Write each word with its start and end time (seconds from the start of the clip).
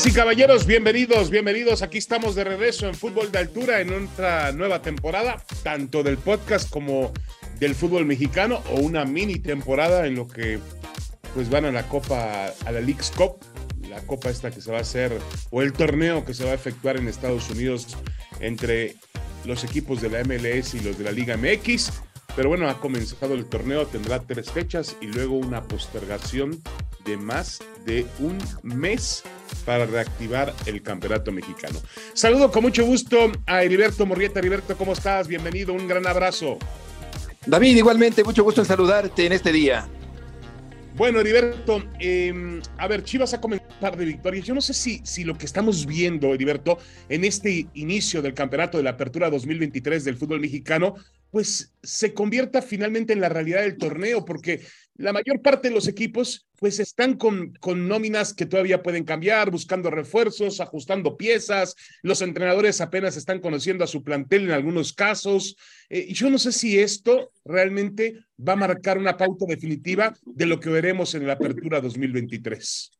Damas 0.00 0.14
y 0.14 0.16
caballeros, 0.16 0.66
bienvenidos, 0.66 1.28
bienvenidos. 1.28 1.82
Aquí 1.82 1.98
estamos 1.98 2.34
de 2.34 2.42
regreso 2.42 2.88
en 2.88 2.94
Fútbol 2.94 3.30
de 3.30 3.38
Altura 3.38 3.82
en 3.82 3.92
otra 3.92 4.50
nueva 4.50 4.80
temporada, 4.80 5.44
tanto 5.62 6.02
del 6.02 6.16
podcast 6.16 6.70
como 6.70 7.12
del 7.58 7.74
fútbol 7.74 8.06
mexicano 8.06 8.62
o 8.70 8.80
una 8.80 9.04
mini 9.04 9.40
temporada 9.40 10.06
en 10.06 10.14
lo 10.14 10.26
que 10.26 10.58
pues 11.34 11.50
van 11.50 11.66
a 11.66 11.70
la 11.70 11.86
Copa, 11.86 12.46
a 12.46 12.72
la 12.72 12.80
League's 12.80 13.12
Cup, 13.14 13.44
la 13.90 14.00
copa 14.06 14.30
esta 14.30 14.50
que 14.50 14.62
se 14.62 14.72
va 14.72 14.78
a 14.78 14.80
hacer 14.80 15.18
o 15.50 15.60
el 15.60 15.74
torneo 15.74 16.24
que 16.24 16.32
se 16.32 16.46
va 16.46 16.52
a 16.52 16.54
efectuar 16.54 16.96
en 16.96 17.06
Estados 17.06 17.50
Unidos 17.50 17.98
entre 18.40 18.96
los 19.44 19.64
equipos 19.64 20.00
de 20.00 20.08
la 20.08 20.24
MLS 20.24 20.72
y 20.72 20.80
los 20.80 20.96
de 20.96 21.04
la 21.04 21.12
Liga 21.12 21.36
MX. 21.36 21.92
Pero 22.34 22.48
bueno, 22.48 22.70
ha 22.70 22.80
comenzado 22.80 23.34
el 23.34 23.44
torneo, 23.44 23.86
tendrá 23.86 24.20
tres 24.20 24.50
fechas 24.50 24.96
y 25.02 25.08
luego 25.08 25.36
una 25.36 25.64
postergación 25.64 26.62
de 27.04 27.18
más 27.18 27.58
de 27.84 28.06
un 28.18 28.38
mes 28.62 29.24
para 29.64 29.86
reactivar 29.86 30.54
el 30.66 30.82
campeonato 30.82 31.32
mexicano. 31.32 31.80
Saludo 32.14 32.50
con 32.50 32.62
mucho 32.62 32.84
gusto 32.84 33.32
a 33.46 33.62
Heriberto 33.62 34.06
Morrieta. 34.06 34.38
Heriberto, 34.38 34.76
¿cómo 34.76 34.92
estás? 34.92 35.28
Bienvenido, 35.28 35.72
un 35.72 35.86
gran 35.86 36.06
abrazo. 36.06 36.58
David, 37.46 37.76
igualmente, 37.76 38.22
mucho 38.22 38.44
gusto 38.44 38.60
en 38.60 38.66
saludarte 38.66 39.26
en 39.26 39.32
este 39.32 39.52
día. 39.52 39.88
Bueno, 40.96 41.20
Heriberto, 41.20 41.82
em, 41.98 42.60
a 42.76 42.86
ver, 42.86 43.04
Chivas 43.04 43.32
ha 43.32 43.40
comenzado 43.40 43.72
un 43.72 43.80
par 43.80 43.96
de 43.96 44.04
victorias. 44.04 44.44
Yo 44.44 44.54
no 44.54 44.60
sé 44.60 44.74
si, 44.74 45.00
si 45.04 45.24
lo 45.24 45.38
que 45.38 45.46
estamos 45.46 45.86
viendo, 45.86 46.34
Heriberto, 46.34 46.78
en 47.08 47.24
este 47.24 47.68
inicio 47.74 48.20
del 48.20 48.34
campeonato 48.34 48.76
de 48.76 48.84
la 48.84 48.90
Apertura 48.90 49.30
2023 49.30 50.04
del 50.04 50.16
fútbol 50.16 50.40
mexicano, 50.40 50.96
pues 51.30 51.72
se 51.82 52.12
convierta 52.12 52.60
finalmente 52.60 53.12
en 53.12 53.20
la 53.20 53.28
realidad 53.28 53.62
del 53.62 53.78
torneo, 53.78 54.24
porque 54.24 54.60
la 55.00 55.14
mayor 55.14 55.40
parte 55.40 55.68
de 55.68 55.74
los 55.74 55.88
equipos 55.88 56.46
pues 56.58 56.78
están 56.78 57.16
con, 57.16 57.54
con 57.54 57.88
nóminas 57.88 58.34
que 58.34 58.44
todavía 58.44 58.82
pueden 58.82 59.04
cambiar, 59.04 59.50
buscando 59.50 59.90
refuerzos, 59.90 60.60
ajustando 60.60 61.16
piezas, 61.16 61.74
los 62.02 62.20
entrenadores 62.20 62.82
apenas 62.82 63.16
están 63.16 63.40
conociendo 63.40 63.82
a 63.82 63.86
su 63.86 64.04
plantel 64.04 64.44
en 64.44 64.50
algunos 64.50 64.92
casos, 64.92 65.56
eh, 65.88 66.04
y 66.08 66.12
yo 66.12 66.28
no 66.28 66.38
sé 66.38 66.52
si 66.52 66.78
esto 66.78 67.32
realmente 67.46 68.26
va 68.46 68.52
a 68.52 68.56
marcar 68.56 68.98
una 68.98 69.16
pauta 69.16 69.46
definitiva 69.46 70.12
de 70.22 70.46
lo 70.46 70.60
que 70.60 70.68
veremos 70.68 71.14
en 71.14 71.26
la 71.26 71.32
apertura 71.32 71.80
2023. 71.80 72.90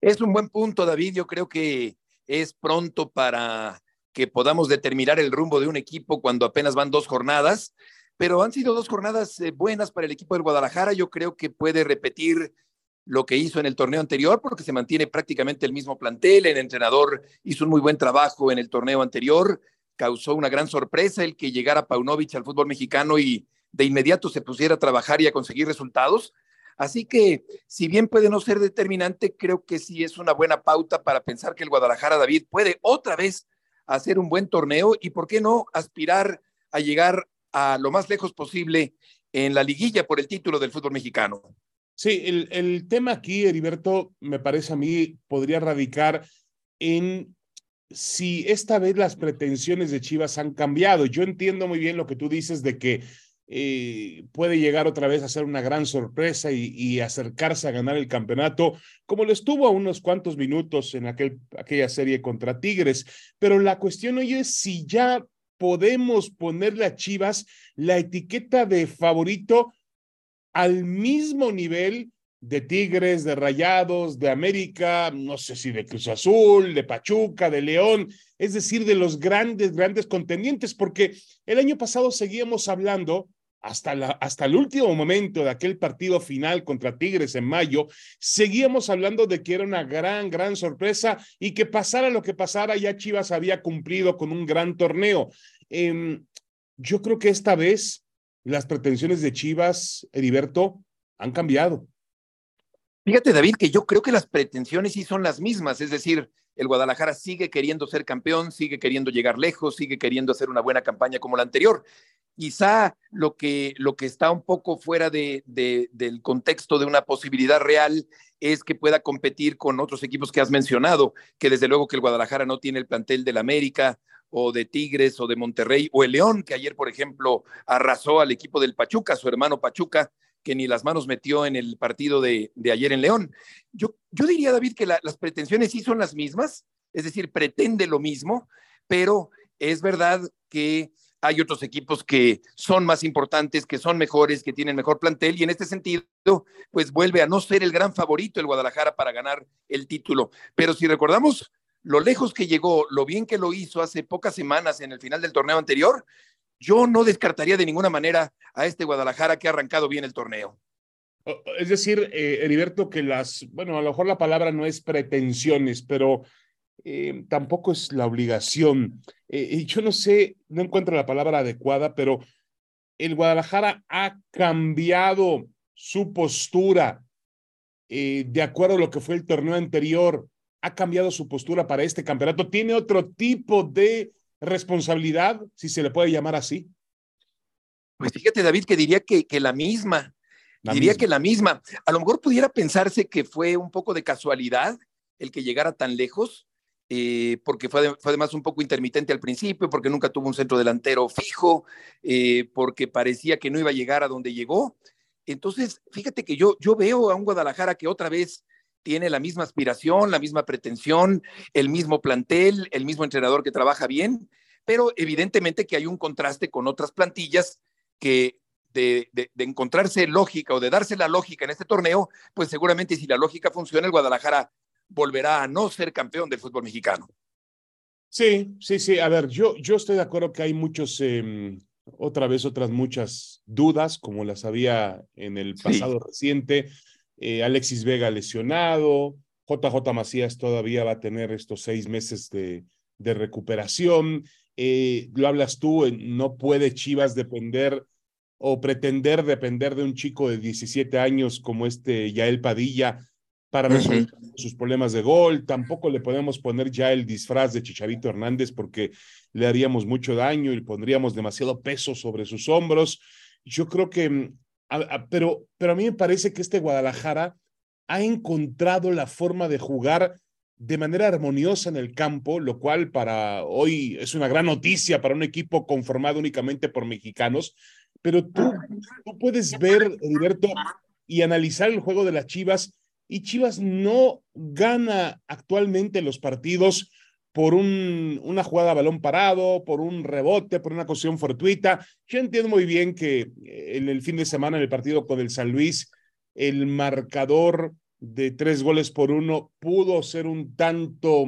Es 0.00 0.20
un 0.22 0.32
buen 0.32 0.48
punto, 0.48 0.86
David, 0.86 1.14
yo 1.14 1.26
creo 1.26 1.46
que 1.46 1.96
es 2.26 2.54
pronto 2.54 3.10
para 3.10 3.82
que 4.14 4.26
podamos 4.28 4.66
determinar 4.68 5.20
el 5.20 5.30
rumbo 5.30 5.60
de 5.60 5.68
un 5.68 5.76
equipo 5.76 6.22
cuando 6.22 6.46
apenas 6.46 6.74
van 6.74 6.90
dos 6.90 7.06
jornadas 7.06 7.74
pero 8.16 8.42
han 8.42 8.52
sido 8.52 8.74
dos 8.74 8.88
jornadas 8.88 9.38
eh, 9.40 9.50
buenas 9.50 9.90
para 9.90 10.06
el 10.06 10.12
equipo 10.12 10.34
del 10.34 10.42
Guadalajara. 10.42 10.92
Yo 10.92 11.10
creo 11.10 11.36
que 11.36 11.50
puede 11.50 11.84
repetir 11.84 12.54
lo 13.04 13.24
que 13.24 13.36
hizo 13.36 13.60
en 13.60 13.66
el 13.66 13.76
torneo 13.76 14.00
anterior, 14.00 14.40
porque 14.40 14.64
se 14.64 14.72
mantiene 14.72 15.06
prácticamente 15.06 15.64
el 15.66 15.72
mismo 15.72 15.96
plantel. 15.96 16.46
El 16.46 16.56
entrenador 16.56 17.22
hizo 17.44 17.64
un 17.64 17.70
muy 17.70 17.80
buen 17.80 17.98
trabajo 17.98 18.50
en 18.50 18.58
el 18.58 18.68
torneo 18.68 19.02
anterior. 19.02 19.60
Causó 19.94 20.34
una 20.34 20.48
gran 20.48 20.66
sorpresa 20.66 21.22
el 21.22 21.36
que 21.36 21.52
llegara 21.52 21.86
Paunovic 21.86 22.34
al 22.34 22.44
fútbol 22.44 22.66
mexicano 22.66 23.18
y 23.18 23.46
de 23.70 23.84
inmediato 23.84 24.28
se 24.28 24.40
pusiera 24.40 24.74
a 24.74 24.78
trabajar 24.78 25.20
y 25.20 25.26
a 25.26 25.32
conseguir 25.32 25.66
resultados. 25.66 26.32
Así 26.76 27.04
que, 27.04 27.44
si 27.66 27.88
bien 27.88 28.08
puede 28.08 28.28
no 28.28 28.40
ser 28.40 28.58
determinante, 28.58 29.34
creo 29.36 29.64
que 29.64 29.78
sí 29.78 30.02
es 30.02 30.18
una 30.18 30.32
buena 30.32 30.62
pauta 30.62 31.02
para 31.02 31.22
pensar 31.22 31.54
que 31.54 31.64
el 31.64 31.70
Guadalajara 31.70 32.18
David 32.18 32.46
puede 32.50 32.78
otra 32.82 33.16
vez 33.16 33.46
hacer 33.86 34.18
un 34.18 34.28
buen 34.28 34.48
torneo 34.48 34.94
y, 35.00 35.10
¿por 35.10 35.26
qué 35.26 35.40
no, 35.40 35.66
aspirar 35.72 36.42
a 36.72 36.80
llegar 36.80 37.28
a 37.58 37.78
lo 37.78 37.90
más 37.90 38.10
lejos 38.10 38.34
posible 38.34 38.92
en 39.32 39.54
la 39.54 39.62
liguilla 39.62 40.06
por 40.06 40.20
el 40.20 40.28
título 40.28 40.58
del 40.58 40.70
fútbol 40.70 40.92
mexicano. 40.92 41.40
Sí, 41.94 42.20
el, 42.26 42.48
el 42.52 42.86
tema 42.86 43.12
aquí, 43.12 43.46
Heriberto, 43.46 44.12
me 44.20 44.38
parece 44.38 44.74
a 44.74 44.76
mí, 44.76 45.16
podría 45.26 45.58
radicar 45.58 46.26
en 46.78 47.34
si 47.88 48.44
esta 48.46 48.78
vez 48.78 48.98
las 48.98 49.16
pretensiones 49.16 49.90
de 49.90 50.02
Chivas 50.02 50.36
han 50.36 50.52
cambiado. 50.52 51.06
Yo 51.06 51.22
entiendo 51.22 51.66
muy 51.66 51.78
bien 51.78 51.96
lo 51.96 52.06
que 52.06 52.14
tú 52.14 52.28
dices 52.28 52.62
de 52.62 52.76
que 52.76 53.04
eh, 53.46 54.26
puede 54.32 54.58
llegar 54.58 54.86
otra 54.86 55.08
vez 55.08 55.22
a 55.22 55.28
ser 55.28 55.44
una 55.44 55.62
gran 55.62 55.86
sorpresa 55.86 56.52
y, 56.52 56.74
y, 56.76 57.00
acercarse 57.00 57.68
a 57.68 57.70
ganar 57.70 57.96
el 57.96 58.08
campeonato, 58.08 58.74
como 59.06 59.24
lo 59.24 59.32
estuvo 59.32 59.66
a 59.66 59.70
unos 59.70 60.02
cuantos 60.02 60.36
minutos 60.36 60.94
en 60.94 61.06
aquel, 61.06 61.40
aquella 61.56 61.88
serie 61.88 62.20
contra 62.20 62.60
Tigres. 62.60 63.06
Pero 63.38 63.58
la 63.60 63.78
cuestión 63.78 64.18
hoy 64.18 64.34
es 64.34 64.56
si 64.56 64.84
ya 64.84 65.24
podemos 65.58 66.30
ponerle 66.30 66.84
a 66.84 66.94
Chivas 66.94 67.46
la 67.74 67.98
etiqueta 67.98 68.66
de 68.66 68.86
favorito 68.86 69.72
al 70.52 70.84
mismo 70.84 71.52
nivel 71.52 72.10
de 72.40 72.60
Tigres, 72.60 73.24
de 73.24 73.34
Rayados, 73.34 74.18
de 74.18 74.30
América, 74.30 75.10
no 75.10 75.36
sé 75.36 75.56
si 75.56 75.72
de 75.72 75.84
Cruz 75.84 76.06
Azul, 76.08 76.74
de 76.74 76.84
Pachuca, 76.84 77.50
de 77.50 77.62
León, 77.62 78.08
es 78.38 78.52
decir, 78.52 78.84
de 78.84 78.94
los 78.94 79.18
grandes, 79.18 79.74
grandes 79.74 80.06
contendientes, 80.06 80.74
porque 80.74 81.16
el 81.46 81.58
año 81.58 81.76
pasado 81.76 82.10
seguíamos 82.10 82.68
hablando 82.68 83.28
hasta, 83.60 83.92
hasta 84.20 84.44
el 84.44 84.56
último 84.56 84.94
momento 84.94 85.44
de 85.44 85.50
aquel 85.50 85.78
partido 85.78 86.20
final 86.20 86.64
contra 86.64 86.96
Tigres 86.96 87.34
en 87.34 87.44
mayo, 87.44 87.88
seguíamos 88.18 88.90
hablando 88.90 89.26
de 89.26 89.42
que 89.42 89.54
era 89.54 89.64
una 89.64 89.84
gran, 89.84 90.30
gran 90.30 90.56
sorpresa 90.56 91.18
y 91.38 91.52
que 91.52 91.66
pasara 91.66 92.10
lo 92.10 92.22
que 92.22 92.34
pasara, 92.34 92.76
ya 92.76 92.96
Chivas 92.96 93.32
había 93.32 93.62
cumplido 93.62 94.16
con 94.16 94.32
un 94.32 94.46
gran 94.46 94.76
torneo. 94.76 95.30
Eh, 95.70 96.20
yo 96.76 97.02
creo 97.02 97.18
que 97.18 97.28
esta 97.28 97.54
vez 97.54 98.04
las 98.44 98.66
pretensiones 98.66 99.22
de 99.22 99.32
Chivas, 99.32 100.06
Heriberto, 100.12 100.84
han 101.18 101.32
cambiado. 101.32 101.88
Fíjate, 103.04 103.32
David, 103.32 103.56
que 103.56 103.70
yo 103.70 103.86
creo 103.86 104.02
que 104.02 104.12
las 104.12 104.26
pretensiones 104.26 104.92
sí 104.92 105.04
son 105.04 105.22
las 105.22 105.40
mismas, 105.40 105.80
es 105.80 105.90
decir, 105.90 106.30
el 106.56 106.66
Guadalajara 106.66 107.14
sigue 107.14 107.50
queriendo 107.50 107.86
ser 107.86 108.04
campeón, 108.04 108.50
sigue 108.50 108.78
queriendo 108.78 109.10
llegar 109.10 109.38
lejos, 109.38 109.76
sigue 109.76 109.98
queriendo 109.98 110.32
hacer 110.32 110.50
una 110.50 110.60
buena 110.60 110.82
campaña 110.82 111.18
como 111.18 111.36
la 111.36 111.42
anterior. 111.42 111.84
Quizá 112.34 112.96
lo 113.10 113.36
que, 113.36 113.74
lo 113.78 113.96
que 113.96 114.06
está 114.06 114.30
un 114.30 114.42
poco 114.42 114.76
fuera 114.78 115.08
de, 115.08 115.42
de, 115.46 115.88
del 115.92 116.20
contexto 116.20 116.78
de 116.78 116.86
una 116.86 117.02
posibilidad 117.02 117.60
real 117.60 118.06
es 118.40 118.62
que 118.62 118.74
pueda 118.74 119.00
competir 119.00 119.56
con 119.56 119.80
otros 119.80 120.02
equipos 120.02 120.32
que 120.32 120.40
has 120.40 120.50
mencionado, 120.50 121.14
que 121.38 121.48
desde 121.48 121.68
luego 121.68 121.86
que 121.86 121.96
el 121.96 122.02
Guadalajara 122.02 122.44
no 122.44 122.58
tiene 122.58 122.78
el 122.78 122.86
plantel 122.86 123.24
del 123.24 123.38
América 123.38 123.98
o 124.30 124.52
de 124.52 124.64
Tigres 124.64 125.18
o 125.20 125.26
de 125.26 125.36
Monterrey 125.36 125.88
o 125.92 126.04
el 126.04 126.12
León, 126.12 126.42
que 126.42 126.54
ayer, 126.54 126.76
por 126.76 126.88
ejemplo, 126.88 127.44
arrasó 127.66 128.20
al 128.20 128.32
equipo 128.32 128.60
del 128.60 128.74
Pachuca, 128.74 129.16
su 129.16 129.28
hermano 129.28 129.60
Pachuca, 129.60 130.12
que 130.46 130.54
ni 130.54 130.68
las 130.68 130.84
manos 130.84 131.08
metió 131.08 131.44
en 131.44 131.56
el 131.56 131.76
partido 131.76 132.20
de, 132.20 132.52
de 132.54 132.70
ayer 132.70 132.92
en 132.92 133.00
León. 133.00 133.34
Yo, 133.72 133.96
yo 134.12 134.28
diría, 134.28 134.52
David, 134.52 134.74
que 134.76 134.86
la, 134.86 135.00
las 135.02 135.16
pretensiones 135.16 135.72
sí 135.72 135.80
son 135.80 135.98
las 135.98 136.14
mismas, 136.14 136.64
es 136.92 137.02
decir, 137.02 137.32
pretende 137.32 137.88
lo 137.88 137.98
mismo, 137.98 138.48
pero 138.86 139.30
es 139.58 139.82
verdad 139.82 140.20
que 140.48 140.92
hay 141.20 141.40
otros 141.40 141.64
equipos 141.64 142.04
que 142.04 142.42
son 142.54 142.86
más 142.86 143.02
importantes, 143.02 143.66
que 143.66 143.78
son 143.78 143.98
mejores, 143.98 144.44
que 144.44 144.52
tienen 144.52 144.76
mejor 144.76 145.00
plantel 145.00 145.36
y 145.36 145.42
en 145.42 145.50
este 145.50 145.64
sentido, 145.64 146.04
pues 146.70 146.92
vuelve 146.92 147.22
a 147.22 147.26
no 147.26 147.40
ser 147.40 147.64
el 147.64 147.72
gran 147.72 147.92
favorito 147.92 148.38
el 148.38 148.46
Guadalajara 148.46 148.94
para 148.94 149.10
ganar 149.10 149.44
el 149.68 149.88
título. 149.88 150.30
Pero 150.54 150.74
si 150.74 150.86
recordamos 150.86 151.50
lo 151.82 151.98
lejos 151.98 152.32
que 152.32 152.46
llegó, 152.46 152.86
lo 152.90 153.04
bien 153.04 153.26
que 153.26 153.36
lo 153.36 153.52
hizo 153.52 153.82
hace 153.82 154.04
pocas 154.04 154.36
semanas 154.36 154.80
en 154.80 154.92
el 154.92 155.00
final 155.00 155.20
del 155.20 155.32
torneo 155.32 155.58
anterior, 155.58 156.04
yo 156.58 156.86
no 156.86 157.04
descartaría 157.04 157.56
de 157.56 157.66
ninguna 157.66 157.90
manera 157.90 158.32
a 158.54 158.66
este 158.66 158.84
Guadalajara 158.84 159.38
que 159.38 159.48
ha 159.48 159.50
arrancado 159.50 159.88
bien 159.88 160.04
el 160.04 160.12
torneo. 160.12 160.58
Es 161.58 161.68
decir, 161.68 162.08
eh, 162.12 162.40
Heriberto, 162.42 162.88
que 162.88 163.02
las, 163.02 163.46
bueno, 163.50 163.76
a 163.76 163.82
lo 163.82 163.90
mejor 163.90 164.06
la 164.06 164.18
palabra 164.18 164.52
no 164.52 164.64
es 164.64 164.80
pretensiones, 164.80 165.82
pero 165.82 166.22
eh, 166.84 167.24
tampoco 167.28 167.72
es 167.72 167.92
la 167.92 168.06
obligación. 168.06 169.02
Eh, 169.28 169.48
y 169.50 169.66
yo 169.66 169.82
no 169.82 169.90
sé, 169.90 170.36
no 170.48 170.62
encuentro 170.62 170.94
la 170.94 171.06
palabra 171.06 171.38
adecuada, 171.38 171.94
pero 171.94 172.20
el 172.98 173.14
Guadalajara 173.14 173.84
ha 173.88 174.18
cambiado 174.30 175.48
su 175.74 176.12
postura 176.12 177.02
eh, 177.88 178.24
de 178.28 178.42
acuerdo 178.42 178.76
a 178.76 178.78
lo 178.78 178.90
que 178.90 179.00
fue 179.00 179.14
el 179.14 179.26
torneo 179.26 179.54
anterior, 179.54 180.28
ha 180.60 180.74
cambiado 180.74 181.10
su 181.10 181.28
postura 181.28 181.66
para 181.66 181.84
este 181.84 182.02
campeonato. 182.02 182.48
¿Tiene 182.48 182.74
otro 182.74 183.06
tipo 183.10 183.62
de 183.62 184.12
responsabilidad, 184.40 185.40
si 185.54 185.68
se 185.68 185.82
le 185.82 185.90
puede 185.90 186.10
llamar 186.10 186.34
así? 186.34 186.68
Pues 187.96 188.12
fíjate, 188.12 188.42
David, 188.42 188.64
que 188.64 188.76
diría 188.76 189.00
que, 189.00 189.26
que 189.26 189.40
la 189.40 189.52
misma. 189.52 190.14
La 190.62 190.72
diría 190.72 190.92
misma. 190.92 190.98
que 190.98 191.08
la 191.08 191.18
misma. 191.18 191.62
A 191.84 191.92
lo 191.92 192.00
mejor 192.00 192.20
pudiera 192.20 192.48
pensarse 192.48 193.08
que 193.08 193.24
fue 193.24 193.56
un 193.56 193.70
poco 193.70 193.94
de 193.94 194.04
casualidad 194.04 194.78
el 195.18 195.30
que 195.30 195.42
llegara 195.42 195.72
tan 195.72 195.96
lejos, 195.96 196.46
eh, 196.88 197.38
porque 197.44 197.68
fue, 197.68 197.96
fue, 197.96 198.10
además 198.10 198.34
un 198.34 198.42
poco 198.42 198.62
intermitente 198.62 199.12
al 199.12 199.20
principio, 199.20 199.70
porque 199.70 199.90
nunca 199.90 200.10
tuvo 200.10 200.28
un 200.28 200.34
centro 200.34 200.58
delantero 200.58 201.08
fijo, 201.08 201.64
eh, 202.02 202.48
porque 202.54 202.86
parecía 202.86 203.38
que 203.38 203.50
no 203.50 203.58
iba 203.58 203.70
a 203.70 203.74
llegar 203.74 204.02
a 204.02 204.08
donde 204.08 204.32
llegó. 204.32 204.76
Entonces, 205.24 205.82
fíjate 205.90 206.24
que 206.24 206.36
yo, 206.36 206.56
yo 206.60 206.76
veo 206.76 207.10
a 207.10 207.14
un 207.14 207.24
Guadalajara 207.24 207.74
que 207.74 207.88
otra 207.88 208.08
vez 208.08 208.44
tiene 208.86 209.10
la 209.10 209.18
misma 209.18 209.42
aspiración, 209.42 210.12
la 210.12 210.20
misma 210.20 210.46
pretensión, 210.46 211.24
el 211.54 211.68
mismo 211.68 212.00
plantel, 212.00 212.68
el 212.70 212.84
mismo 212.84 213.02
entrenador 213.02 213.42
que 213.42 213.50
trabaja 213.50 213.88
bien, 213.88 214.30
pero 214.64 214.92
evidentemente 214.94 215.66
que 215.66 215.74
hay 215.74 215.86
un 215.86 215.96
contraste 215.96 216.50
con 216.50 216.68
otras 216.68 216.92
plantillas 216.92 217.58
que 217.98 218.38
de, 218.72 219.08
de, 219.12 219.32
de, 219.34 219.44
encontrarse 219.44 220.06
lógica 220.06 220.54
o 220.54 220.60
de 220.60 220.70
darse 220.70 220.96
la 220.96 221.08
lógica 221.08 221.44
en 221.44 221.50
este 221.50 221.64
torneo, 221.64 222.10
pues 222.32 222.48
seguramente 222.48 222.94
si 222.94 223.08
la 223.08 223.16
lógica 223.16 223.50
funciona, 223.50 223.86
el 223.86 223.90
Guadalajara 223.90 224.52
volverá 224.86 225.42
a 225.42 225.48
no 225.48 225.68
ser 225.68 225.92
campeón 225.92 226.30
del 226.30 226.38
fútbol 226.38 226.62
mexicano. 226.62 227.08
Sí, 228.08 228.54
sí, 228.60 228.78
sí. 228.78 229.00
A 229.00 229.08
ver, 229.08 229.26
yo, 229.26 229.56
yo 229.56 229.74
estoy 229.74 229.96
de 229.96 230.02
acuerdo 230.02 230.32
que 230.32 230.44
hay 230.44 230.54
muchos, 230.54 231.00
eh, 231.00 231.58
otra 231.98 232.28
vez 232.28 232.44
otras 232.44 232.70
muchas 232.70 233.42
dudas, 233.46 233.98
como 233.98 234.24
las 234.24 234.44
había 234.44 235.04
en 235.16 235.38
el 235.38 235.56
pasado 235.56 235.94
sí. 235.94 236.06
reciente. 236.06 236.70
Eh, 237.18 237.42
Alexis 237.42 237.84
Vega 237.84 238.10
lesionado, 238.10 239.16
JJ 239.48 239.92
Macías 239.92 240.38
todavía 240.38 240.84
va 240.84 240.92
a 240.92 241.00
tener 241.00 241.32
estos 241.32 241.62
seis 241.62 241.88
meses 241.88 242.30
de, 242.30 242.64
de 242.98 243.14
recuperación. 243.14 244.24
Eh, 244.56 245.10
lo 245.14 245.28
hablas 245.28 245.58
tú, 245.58 245.86
no 245.98 246.36
puede 246.36 246.74
Chivas 246.74 247.14
depender 247.14 247.84
o 248.38 248.60
pretender 248.60 249.24
depender 249.24 249.74
de 249.74 249.84
un 249.84 249.94
chico 249.94 250.28
de 250.28 250.38
17 250.38 250.98
años 250.98 251.40
como 251.40 251.66
este 251.66 252.12
Yael 252.12 252.40
Padilla 252.40 252.98
para 253.50 253.68
resolver 253.68 254.02
uh 254.02 254.06
-huh. 254.06 254.32
sus 254.36 254.54
problemas 254.54 254.92
de 254.92 255.02
gol. 255.02 255.46
Tampoco 255.46 255.88
le 255.88 256.00
podemos 256.00 256.38
poner 256.38 256.70
ya 256.70 256.92
el 256.92 257.06
disfraz 257.06 257.52
de 257.52 257.62
Chicharito 257.62 258.08
Hernández 258.08 258.52
porque 258.52 258.90
le 259.32 259.46
haríamos 259.46 259.86
mucho 259.86 260.14
daño 260.14 260.52
y 260.52 260.60
pondríamos 260.60 261.14
demasiado 261.14 261.60
peso 261.60 261.94
sobre 261.94 262.26
sus 262.26 262.48
hombros. 262.48 263.00
Yo 263.44 263.66
creo 263.68 263.88
que, 263.88 264.32
a, 264.68 264.76
a, 264.76 265.06
pero, 265.08 265.46
pero 265.58 265.72
a 265.72 265.74
mí 265.74 265.84
me 265.84 265.92
parece 265.92 266.32
que 266.32 266.42
este 266.42 266.60
Guadalajara 266.60 267.36
ha 267.88 268.02
encontrado 268.02 268.90
la 268.90 269.06
forma 269.06 269.48
de 269.48 269.58
jugar 269.58 270.14
de 270.58 270.78
manera 270.78 271.08
armoniosa 271.08 271.68
en 271.68 271.76
el 271.76 271.94
campo, 271.94 272.40
lo 272.40 272.58
cual 272.58 272.90
para 272.90 273.44
hoy 273.44 273.96
es 274.00 274.14
una 274.14 274.28
gran 274.28 274.46
noticia 274.46 275.00
para 275.00 275.14
un 275.14 275.22
equipo 275.22 275.66
conformado 275.66 276.18
únicamente 276.18 276.68
por 276.68 276.86
mexicanos. 276.86 277.54
Pero 278.02 278.26
tú, 278.26 278.52
tú 279.04 279.18
puedes 279.18 279.58
ver, 279.58 279.96
Heriberto, 280.00 280.48
y 281.06 281.22
analizar 281.22 281.70
el 281.70 281.80
juego 281.80 282.04
de 282.04 282.12
las 282.12 282.26
Chivas 282.26 282.72
y 283.08 283.22
Chivas 283.22 283.60
no 283.60 284.22
gana 284.34 285.20
actualmente 285.28 286.02
los 286.02 286.18
partidos 286.18 286.90
por 287.36 287.52
un, 287.52 288.18
una 288.24 288.42
jugada 288.42 288.70
a 288.70 288.74
balón 288.74 289.02
parado, 289.02 289.62
por 289.62 289.82
un 289.82 290.04
rebote, 290.04 290.58
por 290.58 290.72
una 290.72 290.86
cuestión 290.86 291.18
fortuita. 291.18 291.86
Yo 292.08 292.18
entiendo 292.18 292.48
muy 292.48 292.64
bien 292.64 292.94
que 292.94 293.30
en 293.44 293.90
el 293.90 294.00
fin 294.00 294.16
de 294.16 294.24
semana 294.24 294.56
en 294.56 294.62
el 294.62 294.70
partido 294.70 295.06
con 295.06 295.20
el 295.20 295.28
San 295.28 295.52
Luis, 295.52 295.90
el 296.34 296.64
marcador 296.66 297.74
de 297.98 298.30
tres 298.30 298.62
goles 298.62 298.90
por 298.90 299.10
uno 299.10 299.52
pudo 299.58 300.02
ser 300.02 300.26
un 300.26 300.56
tanto, 300.56 301.26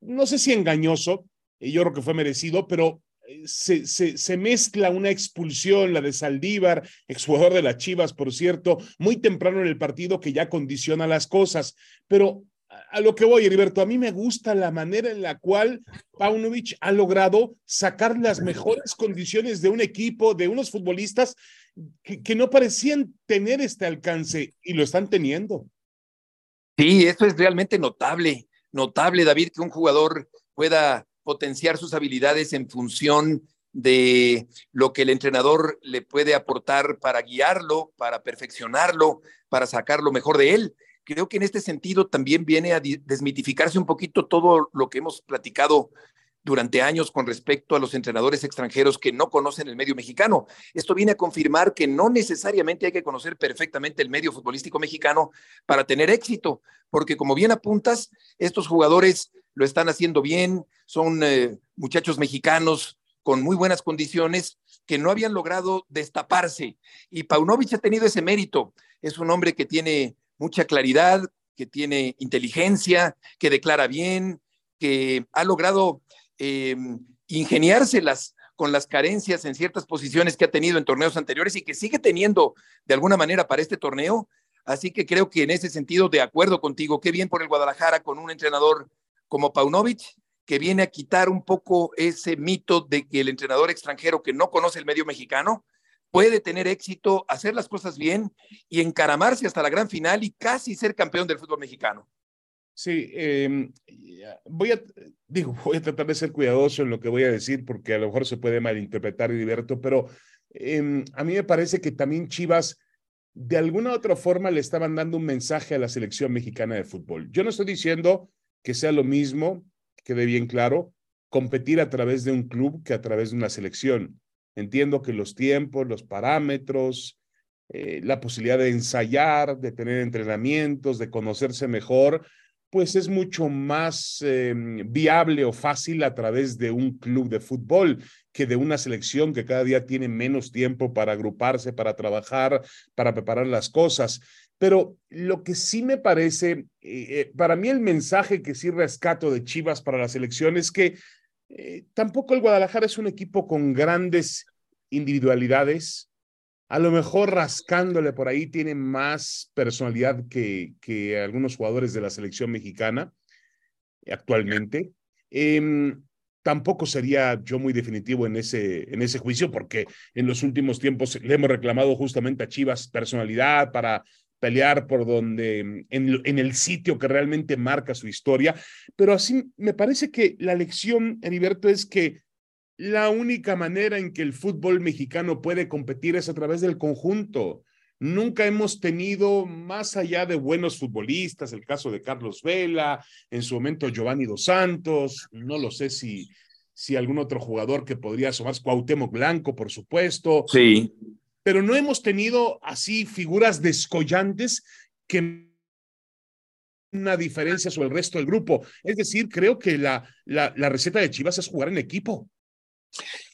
no 0.00 0.26
sé 0.26 0.40
si 0.40 0.52
engañoso, 0.52 1.24
yo 1.60 1.82
creo 1.82 1.94
que 1.94 2.02
fue 2.02 2.14
merecido, 2.14 2.66
pero 2.66 3.00
se, 3.44 3.86
se, 3.86 4.18
se, 4.18 4.36
mezcla 4.36 4.90
una 4.90 5.10
expulsión, 5.10 5.92
la 5.92 6.00
de 6.00 6.12
Saldívar, 6.12 6.82
exjugador 7.06 7.54
de 7.54 7.62
las 7.62 7.76
Chivas, 7.76 8.12
por 8.12 8.32
cierto, 8.32 8.78
muy 8.98 9.18
temprano 9.18 9.60
en 9.60 9.68
el 9.68 9.78
partido 9.78 10.18
que 10.18 10.32
ya 10.32 10.48
condiciona 10.48 11.06
las 11.06 11.28
cosas. 11.28 11.76
Pero 12.08 12.42
a 12.90 13.00
lo 13.00 13.14
que 13.14 13.24
voy, 13.24 13.46
Heriberto, 13.46 13.80
a 13.80 13.86
mí 13.86 13.98
me 13.98 14.12
gusta 14.12 14.54
la 14.54 14.70
manera 14.70 15.10
en 15.10 15.22
la 15.22 15.38
cual 15.38 15.82
Paunovic 16.18 16.76
ha 16.80 16.92
logrado 16.92 17.56
sacar 17.64 18.16
las 18.18 18.40
mejores 18.40 18.94
condiciones 18.94 19.60
de 19.60 19.68
un 19.68 19.80
equipo, 19.80 20.34
de 20.34 20.48
unos 20.48 20.70
futbolistas 20.70 21.34
que, 22.02 22.22
que 22.22 22.34
no 22.34 22.48
parecían 22.48 23.14
tener 23.26 23.60
este 23.60 23.86
alcance 23.86 24.54
y 24.62 24.74
lo 24.74 24.84
están 24.84 25.10
teniendo. 25.10 25.66
Sí, 26.78 27.06
eso 27.06 27.26
es 27.26 27.36
realmente 27.36 27.78
notable, 27.78 28.48
notable, 28.72 29.24
David, 29.24 29.50
que 29.54 29.60
un 29.60 29.70
jugador 29.70 30.30
pueda 30.54 31.06
potenciar 31.24 31.76
sus 31.76 31.92
habilidades 31.92 32.52
en 32.52 32.68
función 32.68 33.46
de 33.72 34.48
lo 34.72 34.92
que 34.92 35.02
el 35.02 35.10
entrenador 35.10 35.78
le 35.82 36.02
puede 36.02 36.34
aportar 36.34 36.98
para 36.98 37.22
guiarlo, 37.22 37.92
para 37.96 38.22
perfeccionarlo, 38.22 39.20
para 39.48 39.66
sacar 39.66 40.00
lo 40.00 40.12
mejor 40.12 40.38
de 40.38 40.54
él. 40.54 40.74
Creo 41.10 41.28
que 41.28 41.38
en 41.38 41.42
este 41.42 41.60
sentido 41.60 42.06
también 42.06 42.44
viene 42.44 42.72
a 42.72 42.78
desmitificarse 42.78 43.80
un 43.80 43.84
poquito 43.84 44.26
todo 44.26 44.70
lo 44.72 44.88
que 44.88 44.98
hemos 44.98 45.20
platicado 45.22 45.90
durante 46.44 46.82
años 46.82 47.10
con 47.10 47.26
respecto 47.26 47.74
a 47.74 47.80
los 47.80 47.94
entrenadores 47.94 48.44
extranjeros 48.44 48.96
que 48.96 49.10
no 49.10 49.28
conocen 49.28 49.66
el 49.66 49.74
medio 49.74 49.96
mexicano. 49.96 50.46
Esto 50.72 50.94
viene 50.94 51.10
a 51.10 51.16
confirmar 51.16 51.74
que 51.74 51.88
no 51.88 52.10
necesariamente 52.10 52.86
hay 52.86 52.92
que 52.92 53.02
conocer 53.02 53.36
perfectamente 53.36 54.02
el 54.02 54.08
medio 54.08 54.30
futbolístico 54.30 54.78
mexicano 54.78 55.32
para 55.66 55.82
tener 55.82 56.10
éxito, 56.10 56.62
porque 56.90 57.16
como 57.16 57.34
bien 57.34 57.50
apuntas, 57.50 58.12
estos 58.38 58.68
jugadores 58.68 59.32
lo 59.54 59.64
están 59.64 59.88
haciendo 59.88 60.22
bien, 60.22 60.64
son 60.86 61.24
eh, 61.24 61.58
muchachos 61.74 62.20
mexicanos 62.20 63.00
con 63.24 63.42
muy 63.42 63.56
buenas 63.56 63.82
condiciones 63.82 64.60
que 64.86 64.96
no 64.96 65.10
habían 65.10 65.34
logrado 65.34 65.86
destaparse. 65.88 66.78
Y 67.10 67.24
Paunovic 67.24 67.74
ha 67.74 67.78
tenido 67.78 68.06
ese 68.06 68.22
mérito. 68.22 68.74
Es 69.02 69.18
un 69.18 69.28
hombre 69.32 69.56
que 69.56 69.66
tiene 69.66 70.16
mucha 70.40 70.64
claridad, 70.64 71.22
que 71.54 71.66
tiene 71.66 72.16
inteligencia, 72.18 73.16
que 73.38 73.50
declara 73.50 73.86
bien, 73.86 74.40
que 74.78 75.26
ha 75.32 75.44
logrado 75.44 76.00
eh, 76.38 76.74
ingeniárselas 77.28 78.34
con 78.56 78.72
las 78.72 78.86
carencias 78.86 79.44
en 79.44 79.54
ciertas 79.54 79.86
posiciones 79.86 80.36
que 80.36 80.46
ha 80.46 80.50
tenido 80.50 80.78
en 80.78 80.86
torneos 80.86 81.16
anteriores 81.16 81.54
y 81.56 81.62
que 81.62 81.74
sigue 81.74 81.98
teniendo 81.98 82.54
de 82.86 82.94
alguna 82.94 83.18
manera 83.18 83.46
para 83.46 83.62
este 83.62 83.76
torneo. 83.76 84.28
Así 84.64 84.90
que 84.90 85.04
creo 85.04 85.28
que 85.28 85.42
en 85.42 85.50
ese 85.50 85.68
sentido, 85.68 86.08
de 86.08 86.22
acuerdo 86.22 86.60
contigo, 86.60 87.00
qué 87.00 87.10
bien 87.10 87.28
por 87.28 87.42
el 87.42 87.48
Guadalajara 87.48 88.02
con 88.02 88.18
un 88.18 88.30
entrenador 88.30 88.88
como 89.28 89.52
Paunovic, 89.52 90.00
que 90.46 90.58
viene 90.58 90.82
a 90.82 90.86
quitar 90.88 91.28
un 91.28 91.44
poco 91.44 91.92
ese 91.96 92.36
mito 92.36 92.80
de 92.80 93.06
que 93.06 93.20
el 93.20 93.28
entrenador 93.28 93.70
extranjero 93.70 94.22
que 94.22 94.32
no 94.32 94.50
conoce 94.50 94.78
el 94.78 94.86
medio 94.86 95.04
mexicano 95.04 95.64
puede 96.10 96.40
tener 96.40 96.66
éxito, 96.66 97.24
hacer 97.28 97.54
las 97.54 97.68
cosas 97.68 97.98
bien 97.98 98.32
y 98.68 98.80
encaramarse 98.80 99.46
hasta 99.46 99.62
la 99.62 99.70
gran 99.70 99.88
final 99.88 100.24
y 100.24 100.32
casi 100.32 100.74
ser 100.74 100.94
campeón 100.94 101.26
del 101.26 101.38
fútbol 101.38 101.60
mexicano. 101.60 102.08
Sí, 102.74 103.10
eh, 103.14 103.70
voy 104.46 104.72
a, 104.72 104.82
digo, 105.26 105.56
voy 105.64 105.76
a 105.76 105.82
tratar 105.82 106.06
de 106.06 106.14
ser 106.14 106.32
cuidadoso 106.32 106.82
en 106.82 106.90
lo 106.90 107.00
que 107.00 107.08
voy 107.08 107.24
a 107.24 107.30
decir 107.30 107.64
porque 107.64 107.94
a 107.94 107.98
lo 107.98 108.06
mejor 108.06 108.26
se 108.26 108.38
puede 108.38 108.60
malinterpretar 108.60 109.30
y 109.30 109.36
diverto, 109.36 109.80
pero 109.80 110.06
eh, 110.50 111.04
a 111.14 111.24
mí 111.24 111.34
me 111.34 111.44
parece 111.44 111.80
que 111.80 111.92
también 111.92 112.28
Chivas 112.28 112.78
de 113.34 113.56
alguna 113.56 113.90
u 113.90 113.94
otra 113.94 114.16
forma 114.16 114.50
le 114.50 114.60
estaban 114.60 114.94
dando 114.94 115.16
un 115.18 115.24
mensaje 115.24 115.74
a 115.74 115.78
la 115.78 115.88
selección 115.88 116.32
mexicana 116.32 116.74
de 116.74 116.84
fútbol. 116.84 117.30
Yo 117.30 117.44
no 117.44 117.50
estoy 117.50 117.66
diciendo 117.66 118.30
que 118.62 118.74
sea 118.74 118.92
lo 118.92 119.04
mismo, 119.04 119.64
quede 120.04 120.26
bien 120.26 120.46
claro, 120.46 120.92
competir 121.28 121.80
a 121.80 121.90
través 121.90 122.24
de 122.24 122.32
un 122.32 122.48
club 122.48 122.82
que 122.82 122.92
a 122.92 123.00
través 123.00 123.30
de 123.30 123.36
una 123.36 123.48
selección. 123.48 124.20
Entiendo 124.56 125.02
que 125.02 125.12
los 125.12 125.34
tiempos, 125.34 125.86
los 125.86 126.02
parámetros, 126.02 127.18
eh, 127.68 128.00
la 128.02 128.20
posibilidad 128.20 128.58
de 128.58 128.70
ensayar, 128.70 129.58
de 129.58 129.72
tener 129.72 130.00
entrenamientos, 130.00 130.98
de 130.98 131.10
conocerse 131.10 131.68
mejor, 131.68 132.26
pues 132.70 132.94
es 132.94 133.08
mucho 133.08 133.48
más 133.48 134.22
eh, 134.24 134.54
viable 134.54 135.44
o 135.44 135.52
fácil 135.52 136.02
a 136.04 136.14
través 136.14 136.56
de 136.56 136.70
un 136.70 136.98
club 136.98 137.28
de 137.28 137.40
fútbol 137.40 138.02
que 138.32 138.46
de 138.46 138.56
una 138.56 138.78
selección 138.78 139.32
que 139.32 139.44
cada 139.44 139.64
día 139.64 139.86
tiene 139.86 140.08
menos 140.08 140.52
tiempo 140.52 140.92
para 140.94 141.12
agruparse, 141.12 141.72
para 141.72 141.96
trabajar, 141.96 142.62
para 142.94 143.12
preparar 143.12 143.48
las 143.48 143.68
cosas. 143.68 144.20
Pero 144.58 144.96
lo 145.08 145.42
que 145.42 145.54
sí 145.54 145.82
me 145.82 145.96
parece, 145.96 146.66
eh, 146.80 147.32
para 147.36 147.56
mí 147.56 147.68
el 147.68 147.80
mensaje 147.80 148.42
que 148.42 148.54
sí 148.54 148.70
rescato 148.70 149.30
de 149.30 149.42
Chivas 149.42 149.82
para 149.82 149.98
la 149.98 150.08
selección 150.08 150.56
es 150.56 150.70
que 150.70 150.96
eh, 151.50 151.84
tampoco 151.94 152.34
el 152.34 152.40
Guadalajara 152.40 152.86
es 152.86 152.98
un 152.98 153.06
equipo 153.06 153.46
con 153.46 153.72
grandes 153.72 154.46
individualidades. 154.90 156.10
A 156.68 156.78
lo 156.78 156.90
mejor 156.90 157.34
rascándole 157.34 158.12
por 158.12 158.28
ahí 158.28 158.46
tiene 158.46 158.74
más 158.74 159.50
personalidad 159.54 160.28
que, 160.28 160.74
que 160.80 161.20
algunos 161.20 161.56
jugadores 161.56 161.92
de 161.92 162.00
la 162.00 162.10
selección 162.10 162.50
mexicana 162.50 163.12
actualmente. 164.06 164.92
Eh, 165.30 165.94
tampoco 166.42 166.86
sería 166.86 167.40
yo 167.42 167.58
muy 167.58 167.72
definitivo 167.72 168.26
en 168.26 168.36
ese, 168.36 168.92
en 168.92 169.02
ese 169.02 169.18
juicio, 169.18 169.50
porque 169.50 169.86
en 170.14 170.26
los 170.26 170.42
últimos 170.42 170.78
tiempos 170.78 171.20
le 171.20 171.34
hemos 171.34 171.50
reclamado 171.50 171.94
justamente 171.96 172.44
a 172.44 172.48
Chivas 172.48 172.88
personalidad 172.88 173.72
para 173.72 174.04
pelear 174.40 174.86
por 174.86 175.06
donde, 175.06 175.84
en, 175.90 176.38
el 176.38 176.54
sitio 176.54 176.98
que 176.98 177.06
realmente 177.06 177.56
marca 177.56 177.94
su 177.94 178.08
historia. 178.08 178.54
Pero 178.96 179.12
así 179.12 179.52
me 179.56 179.74
parece 179.74 180.10
que 180.10 180.36
la 180.40 180.54
lección, 180.54 181.18
Heriberto, 181.22 181.68
es 181.68 181.86
que 181.86 182.22
la 182.76 183.10
única 183.10 183.54
manera 183.54 183.98
en 183.98 184.12
que 184.12 184.22
el 184.22 184.32
fútbol 184.32 184.80
mexicano 184.80 185.42
puede 185.42 185.68
competir 185.68 186.16
es 186.16 186.28
a 186.28 186.34
través 186.34 186.60
del 186.62 186.78
conjunto. 186.78 187.62
nunca 188.02 188.46
hemos 188.46 188.80
tenido, 188.80 189.44
más 189.44 189.94
allá 189.98 190.24
de 190.24 190.34
buenos 190.34 190.78
futbolistas, 190.78 191.52
el 191.52 191.66
caso 191.66 191.90
de 191.90 192.00
Carlos 192.00 192.40
Vela, 192.42 193.04
en 193.30 193.42
su 193.42 193.56
momento 193.56 193.90
Giovanni 193.90 194.24
Dos 194.24 194.44
Santos, 194.44 195.28
no 195.32 195.58
lo 195.58 195.70
sé 195.70 195.90
si, 195.90 196.30
si 196.72 196.96
algún 196.96 197.18
otro 197.18 197.38
jugador 197.38 197.84
que 197.84 197.96
podría 197.96 198.30
asomarse, 198.30 198.62
Cuauhtémoc 198.62 199.12
Blanco, 199.12 199.54
por 199.54 199.70
supuesto. 199.70 200.46
Sí. 200.48 200.94
Pero 201.42 201.62
no 201.62 201.74
hemos 201.74 202.02
tenido 202.02 202.58
así 202.62 203.06
figuras 203.06 203.62
descollantes 203.62 204.62
que 205.06 205.50
una 206.92 207.16
diferencia 207.16 207.70
sobre 207.70 207.88
el 207.88 207.94
resto 207.94 208.18
del 208.18 208.26
grupo. 208.26 208.64
Es 208.82 208.96
decir, 208.96 209.28
creo 209.28 209.58
que 209.58 209.78
la, 209.78 210.08
la, 210.24 210.68
receta 210.68 210.98
de 210.98 211.10
Chivas 211.10 211.38
es 211.38 211.48
jugar 211.48 211.68
en 211.68 211.78
equipo. 211.78 212.28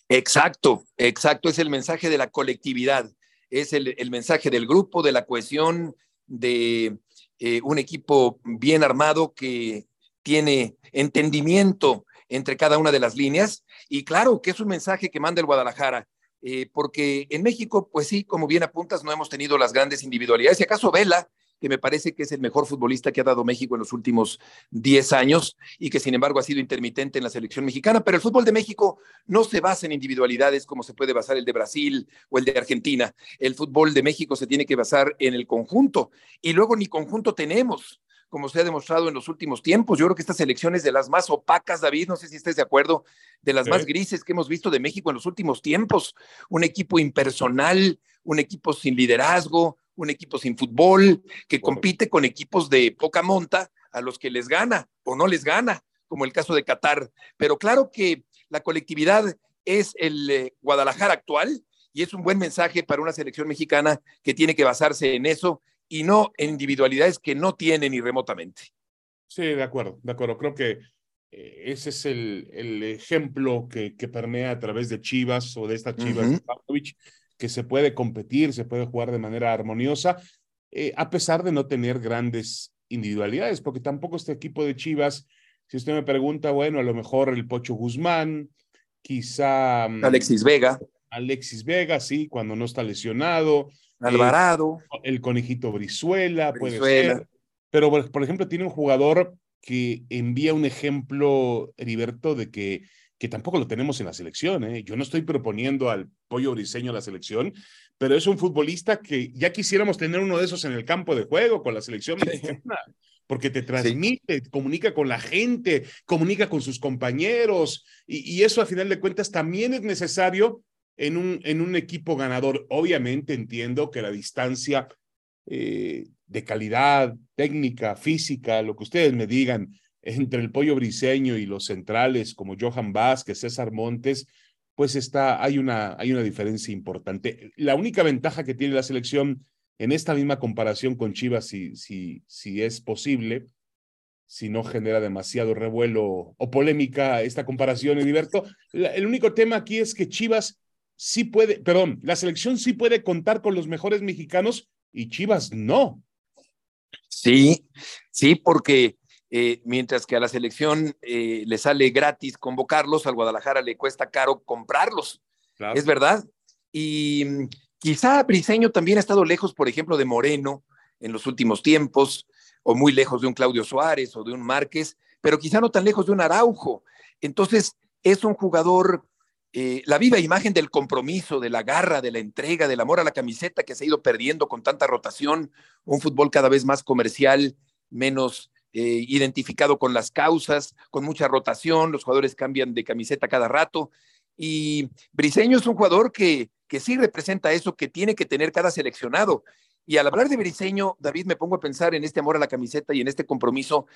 Exacto, 0.09 0.85
exacto, 0.97 1.49
es 1.49 1.59
el 1.59 1.71
mensaje 1.71 2.11
de 2.11 2.19
la 2.19 2.31
colectividad, 2.31 3.11
es 3.51 3.73
el, 3.73 3.95
el 3.99 4.11
mensaje 4.11 4.51
del 4.51 4.67
grupo, 4.67 5.03
de 5.03 5.13
la 5.13 5.25
cohesión, 5.25 5.97
de 6.27 6.99
eh, 7.39 7.61
un 7.63 7.79
equipo 7.79 8.41
bien 8.45 8.85
armado 8.85 9.35
que 9.35 9.87
tiene 10.23 10.77
entendimiento 10.93 12.05
entre 12.29 12.57
cada 12.57 12.79
una 12.79 12.93
de 12.93 13.01
las 13.01 13.17
líneas. 13.17 13.65
Y 13.89 14.05
claro 14.05 14.41
que 14.43 14.51
es 14.51 14.61
un 14.61 14.69
mensaje 14.69 15.11
que 15.11 15.21
manda 15.21 15.41
el 15.41 15.47
Guadalajara, 15.47 16.07
eh, 16.49 16.71
porque 16.73 17.27
en 17.31 17.43
México, 17.43 17.91
pues 17.93 18.07
sí, 18.07 18.23
como 18.23 18.47
bien 18.47 18.63
apuntas, 18.63 19.03
no 19.03 19.11
hemos 19.11 19.29
tenido 19.29 19.59
las 19.59 19.73
grandes 19.73 20.05
individualidades. 20.05 20.59
Si 20.59 20.63
acaso 20.63 20.93
Vela, 20.93 21.29
que 21.61 21.69
me 21.69 21.77
parece 21.77 22.15
que 22.15 22.23
es 22.23 22.31
el 22.31 22.39
mejor 22.39 22.67
futbolista 22.67 23.11
que 23.11 23.21
ha 23.21 23.25
dado 23.25 23.43
México 23.43 23.75
en 23.75 23.81
los 23.81 23.93
últimos 23.93 24.39
10 24.71 25.13
años 25.13 25.57
y 25.77 25.91
que 25.91 25.99
sin 25.99 26.15
embargo 26.15 26.39
ha 26.39 26.45
sido 26.45 26.61
intermitente 26.61 27.19
en 27.19 27.25
la 27.25 27.31
selección 27.31 27.65
mexicana, 27.65 28.05
pero 28.05 28.19
el 28.19 28.21
fútbol 28.21 28.45
de 28.45 28.53
México 28.53 29.01
no 29.27 29.43
se 29.43 29.61
basa 29.61 29.87
en 29.87 29.93
individualidades 29.93 30.67
como 30.67 30.85
se 30.85 30.95
puede 30.95 31.13
basar 31.13 31.37
el 31.37 31.45
de 31.45 31.51
Brasil 31.51 32.09
o 32.29 32.39
el 32.39 32.45
de 32.45 32.53
Argentina. 32.57 33.13
El 33.41 33.57
fútbol 33.57 33.93
de 33.93 34.05
México 34.05 34.37
se 34.37 34.47
tiene 34.47 34.67
que 34.67 34.77
basar 34.77 35.17
en 35.19 35.35
el 35.35 35.49
conjunto 35.49 36.13
y 36.41 36.53
luego 36.53 36.77
ni 36.77 36.87
conjunto 36.87 37.35
tenemos 37.35 38.01
como 38.29 38.49
se 38.49 38.61
ha 38.61 38.65
demostrado 38.65 39.09
en 39.09 39.15
los 39.15 39.29
últimos 39.29 39.63
tiempos. 39.63 39.99
Yo 39.99 40.07
creo 40.07 40.17
que 40.17 40.23
esta 40.23 40.35
selección 40.35 40.75
es 40.75 40.83
de 40.83 40.93
las 40.93 41.09
más 41.09 41.31
opacas, 41.31 41.81
David, 41.81 42.09
no 42.09 42.17
sé 42.17 42.29
si 42.29 42.37
estés 42.37 42.57
de 42.57 42.63
acuerdo, 42.63 43.05
de 43.43 43.53
las 43.53 43.65
sí. 43.65 43.71
más 43.71 43.87
grises 43.87 44.25
que 44.25 44.33
hemos 44.33 44.49
visto 44.49 44.71
de 44.71 44.81
México 44.81 45.11
en 45.11 45.15
los 45.15 45.27
últimos 45.27 45.63
tiempos. 45.63 46.15
Un 46.49 46.65
equipo 46.65 46.99
impersonal, 46.99 47.99
un 48.25 48.39
equipo 48.39 48.73
sin 48.73 48.97
liderazgo, 48.97 49.79
un 49.95 50.11
equipo 50.11 50.39
sin 50.39 50.57
fútbol, 50.57 51.23
que 51.49 51.61
compite 51.61 52.09
con 52.09 52.25
equipos 52.25 52.69
de 52.69 52.93
poca 52.93 53.23
monta 53.23 53.71
a 53.93 54.01
los 54.01 54.19
que 54.19 54.31
les 54.31 54.49
gana 54.49 54.89
o 55.05 55.17
no 55.17 55.27
les 55.27 55.45
gana, 55.45 55.83
como 56.07 56.25
el 56.25 56.33
caso 56.33 56.55
de 56.55 56.65
Qatar. 56.65 57.11
Pero 57.37 57.59
claro 57.59 57.91
que 57.91 58.25
la 58.49 58.61
colectividad 58.61 59.37
es 59.65 59.95
el 59.99 60.31
eh, 60.31 60.55
Guadalajara 60.61 61.15
actual 61.15 61.65
y 61.93 62.03
es 62.03 62.13
un 62.13 62.23
buen 62.23 62.39
mensaje 62.39 62.83
para 62.83 63.01
una 63.01 63.13
selección 63.13 63.49
mexicana 63.49 64.01
que 64.23 64.35
tiene 64.35 64.55
que 64.55 64.65
basarse 64.65 65.15
en 65.15 65.25
eso 65.27 65.63
y 65.89 66.03
no 66.03 66.33
en 66.37 66.51
individualidades 66.51 67.19
que 67.19 67.35
no 67.35 67.55
tiene 67.55 67.89
ni 67.91 68.01
remotamente. 68.01 68.63
Sí, 69.29 69.43
de 69.43 69.63
acuerdo, 69.63 69.99
de 70.03 70.13
acuerdo. 70.13 70.39
Creo 70.39 70.55
que 70.55 70.79
eh, 71.31 71.63
ese 71.67 71.91
es 71.91 72.07
el, 72.07 72.49
el 72.53 72.83
ejemplo 72.83 73.69
que, 73.69 73.97
que, 73.97 74.09
permea 74.09 74.53
a 74.53 74.59
través 74.59 74.89
de 74.89 75.01
Chivas 75.01 75.57
o 75.57 75.67
de 75.67 75.75
esta 75.75 75.95
Chivas 75.95 76.27
uh 76.27 76.35
-huh 76.35 76.95
que 77.39 77.49
se 77.49 77.65
puede 77.65 77.95
competir, 77.95 78.53
se 78.53 78.65
puede 78.65 78.87
jugar 78.87 79.11
de 79.11 79.19
manera 79.19 79.53
armoniosa, 79.53 80.17
eh, 80.71 80.93
a 80.97 81.11
pesar 81.11 81.43
de 81.43 81.53
no 81.53 81.67
tener 81.67 82.01
grandes 82.01 82.73
individualidades, 82.89 83.61
porque 83.61 83.81
tampoco 83.81 84.17
este 84.17 84.33
equipo 84.33 84.65
de 84.65 84.77
Chivas, 84.77 85.27
si 85.69 85.77
usted 85.77 85.93
me 85.93 86.03
pregunta, 86.03 86.51
bueno, 86.51 86.79
a 86.79 86.83
lo 86.83 86.95
mejor 86.95 87.29
el 87.31 87.47
Pocho 87.47 87.75
Guzmán, 87.75 88.49
quizá 89.03 89.89
mm, 89.89 90.05
Alexis 90.05 90.45
Vega. 90.45 90.79
Alexis 91.11 91.65
Vega, 91.65 92.01
sí, 92.01 92.29
cuando 92.29 92.57
no 92.57 92.65
está 92.65 92.83
lesionado. 92.83 93.71
Alvarado. 94.01 94.79
Eh, 94.93 95.01
el 95.05 95.21
conejito 95.21 95.73
Brizuela, 95.73 96.53
Brizuela, 96.53 96.79
puede 96.79 97.05
ser. 97.15 97.29
Pero, 97.71 97.91
por 97.91 98.23
ejemplo, 98.23 98.49
tiene 98.49 98.65
un 98.65 98.71
jugador 98.71 99.35
que 99.61 100.05
envía 100.11 100.55
un 100.55 100.65
ejemplo, 100.65 101.73
Heriberto, 101.77 102.35
de 102.35 102.51
que 102.51 102.83
que 103.19 103.29
tampoco 103.29 103.59
lo 103.59 103.67
tenemos 103.67 104.01
en 104.01 104.07
la 104.07 104.13
selección. 104.13 104.65
¿eh? 104.65 104.83
Yo 104.85 104.97
no 104.97 105.03
estoy 105.03 105.23
proponiendo 105.23 105.91
al 105.91 106.09
pollo 106.29 106.53
briseño 106.53 106.91
a 106.91 106.95
la 106.95 107.01
selección, 107.01 107.55
pero 107.99 108.15
es 108.15 108.27
un 108.27 108.39
futbolista 108.39 109.01
que 109.01 109.33
ya 109.33 109.53
quisiéramos 109.53 109.97
tener 109.97 110.21
uno 110.21 110.39
de 110.39 110.45
esos 110.45 110.65
en 110.65 110.73
el 110.73 110.85
campo 110.85 111.15
de 111.15 111.25
juego 111.25 111.63
con 111.63 111.75
la 111.75 111.81
selección 111.81 112.19
mexicana, 112.25 112.79
porque 113.27 113.51
te 113.51 113.63
transmite, 113.63 114.41
sí. 114.41 114.51
comunica 114.51 114.93
con 114.93 115.09
la 115.09 115.19
gente, 115.19 115.85
comunica 116.05 116.49
con 116.49 116.61
sus 116.61 116.79
compañeros, 116.79 117.87
y, 118.07 118.37
y, 118.37 118.43
eso 118.45 118.61
a 118.61 118.67
final 118.67 118.89
de 118.89 119.01
cuentas 119.01 119.31
también 119.31 119.73
es 119.75 119.83
necesario 119.83 120.63
en 120.97 121.17
un, 121.17 121.41
en 121.45 121.61
un 121.61 121.77
equipo 121.77 122.17
ganador. 122.17 122.67
Obviamente 122.71 123.35
entiendo 123.35 123.91
que 123.91 124.03
la 124.03 124.11
distancia 124.11 124.89
eh, 125.47 126.07
de 126.27 126.45
calidad 126.45 127.15
técnica, 127.35 127.97
física, 127.97 128.63
lo 128.63 128.77
que 128.77 128.85
ustedes 128.85 129.13
me 129.13 129.27
digan, 129.27 129.73
entre 130.03 130.41
el 130.41 130.51
pollo 130.51 130.75
briseño 130.77 131.37
y 131.37 131.47
los 131.47 131.67
centrales 131.67 132.35
como 132.35 132.57
Johan 132.59 132.93
Vázquez, 132.93 133.41
César 133.41 133.73
Montes, 133.73 134.27
pues 134.75 134.95
está, 134.95 135.43
hay 135.43 135.59
una, 135.59 135.97
hay 135.99 136.13
una 136.13 136.23
diferencia 136.23 136.73
importante. 136.73 137.51
La 137.57 137.75
única 137.75 138.03
ventaja 138.03 138.45
que 138.45 138.55
tiene 138.55 138.75
la 138.75 138.83
selección 138.83 139.45
en 139.79 139.93
esta 139.93 140.15
misma 140.15 140.39
comparación 140.39 140.95
con 140.95 141.13
Chivas, 141.13 141.47
si, 141.47 141.75
si, 141.77 142.23
si 142.27 142.63
es 142.63 142.81
posible, 142.81 143.47
si 144.27 144.49
no 144.49 144.65
genera 144.65 145.01
demasiado 145.01 145.55
revuelo 145.55 146.35
o 146.37 146.51
polémica 146.51 147.23
esta 147.23 147.45
comparación, 147.45 147.99
Heriberto, 147.99 148.45
el 148.73 149.07
único 149.07 149.35
tema 149.35 149.57
aquí 149.57 149.79
es 149.79 149.95
que 149.95 150.09
Chivas 150.09 150.61
sí 150.97 151.25
puede, 151.25 151.61
perdón, 151.61 152.01
la 152.03 152.17
selección 152.17 152.59
sí 152.59 152.73
puede 152.73 153.03
contar 153.03 153.43
con 153.43 153.55
los 153.55 153.69
mejores 153.69 154.03
mexicanos 154.03 154.69
y 154.93 155.09
Chivas 155.09 155.53
no. 155.53 156.03
Sí, 157.09 157.69
sí, 158.11 158.35
porque 158.35 158.97
eh, 159.31 159.61
mientras 159.65 160.07
que 160.07 160.17
a 160.17 160.21
la 160.21 160.29
selección 160.29 160.97
eh, 161.03 161.45
le 161.47 161.59
sale 161.59 161.91
gratis 161.91 162.39
convocarlos, 162.39 163.07
al 163.07 163.15
Guadalajara 163.15 163.63
le 163.63 163.77
cuesta 163.77 164.11
caro 164.11 164.43
comprarlos. 164.43 165.23
Claro. 165.57 165.79
Es 165.79 165.85
verdad. 165.85 166.25
Y 166.73 167.25
mm, 167.27 167.49
quizá 167.79 168.23
Briseño 168.23 168.71
también 168.71 168.99
ha 168.99 169.01
estado 169.01 169.25
lejos, 169.25 169.55
por 169.55 169.69
ejemplo, 169.69 169.97
de 169.97 170.05
Moreno 170.05 170.65
en 171.01 171.13
los 171.13 171.27
últimos 171.27 171.63
tiempos, 171.63 172.27
o 172.63 172.75
muy 172.75 172.93
lejos 172.93 173.21
de 173.21 173.27
un 173.29 173.35
Claudio 173.35 173.65
Suárez 173.65 174.17
o 174.17 174.25
de 174.25 174.33
un 174.33 174.43
Márquez, 174.43 174.97
pero 175.21 175.39
quizá 175.39 175.61
no 175.61 175.71
tan 175.71 175.85
lejos 175.85 176.07
de 176.07 176.13
un 176.13 176.21
Araujo. 176.21 176.83
Entonces, 177.21 177.77
es 178.03 178.25
un 178.25 178.35
jugador, 178.35 179.07
eh, 179.59 179.83
la 179.87 179.97
viva 179.97 180.19
imagen 180.19 180.53
del 180.53 180.69
compromiso, 180.69 181.41
de 181.41 181.49
la 181.49 181.63
garra, 181.63 182.03
de 182.03 182.11
la 182.11 182.19
entrega, 182.19 182.69
del 182.69 182.79
amor 182.79 183.01
a 183.01 183.05
la 183.05 183.13
camiseta 183.13 183.63
que 183.63 183.75
se 183.75 183.85
ha 183.85 183.87
ido 183.87 184.03
perdiendo 184.03 184.49
con 184.49 184.63
tanta 184.63 184.87
rotación, 184.87 185.51
un 185.87 186.03
fútbol 186.03 186.31
cada 186.31 186.51
vez 186.51 186.67
más 186.67 186.83
comercial, 186.83 187.57
menos 187.89 188.51
eh, 188.75 189.03
identificado 189.09 189.79
con 189.79 189.95
las 189.95 190.11
causas, 190.11 190.77
con 190.91 191.07
mucha 191.07 191.27
rotación, 191.27 191.91
los 191.91 192.05
jugadores 192.05 192.35
cambian 192.35 192.75
de 192.75 192.85
camiseta 192.85 193.29
cada 193.29 193.49
rato. 193.49 193.91
Y 194.37 194.91
Briseño 195.13 195.57
es 195.57 195.67
un 195.67 195.75
jugador 195.75 196.13
que, 196.13 196.51
que 196.69 196.79
sí 196.79 196.99
representa 196.99 197.51
eso 197.53 197.77
que 197.77 197.89
tiene 197.89 198.15
que 198.15 198.27
tener 198.27 198.53
cada 198.53 198.71
seleccionado. 198.71 199.43
Y 199.87 199.99
al 199.99 200.07
hablar 200.09 200.29
de 200.29 200.37
Briseño, 200.37 200.97
David, 200.99 201.27
me 201.27 201.37
pongo 201.37 201.55
a 201.55 201.61
pensar 201.61 201.95
en 201.95 202.03
este 202.03 202.19
amor 202.19 202.35
a 202.35 202.41
la 202.41 202.49
camiseta 202.49 202.93
y 202.93 203.01
en 203.01 203.09
este 203.09 203.25
compromiso, 203.25 203.87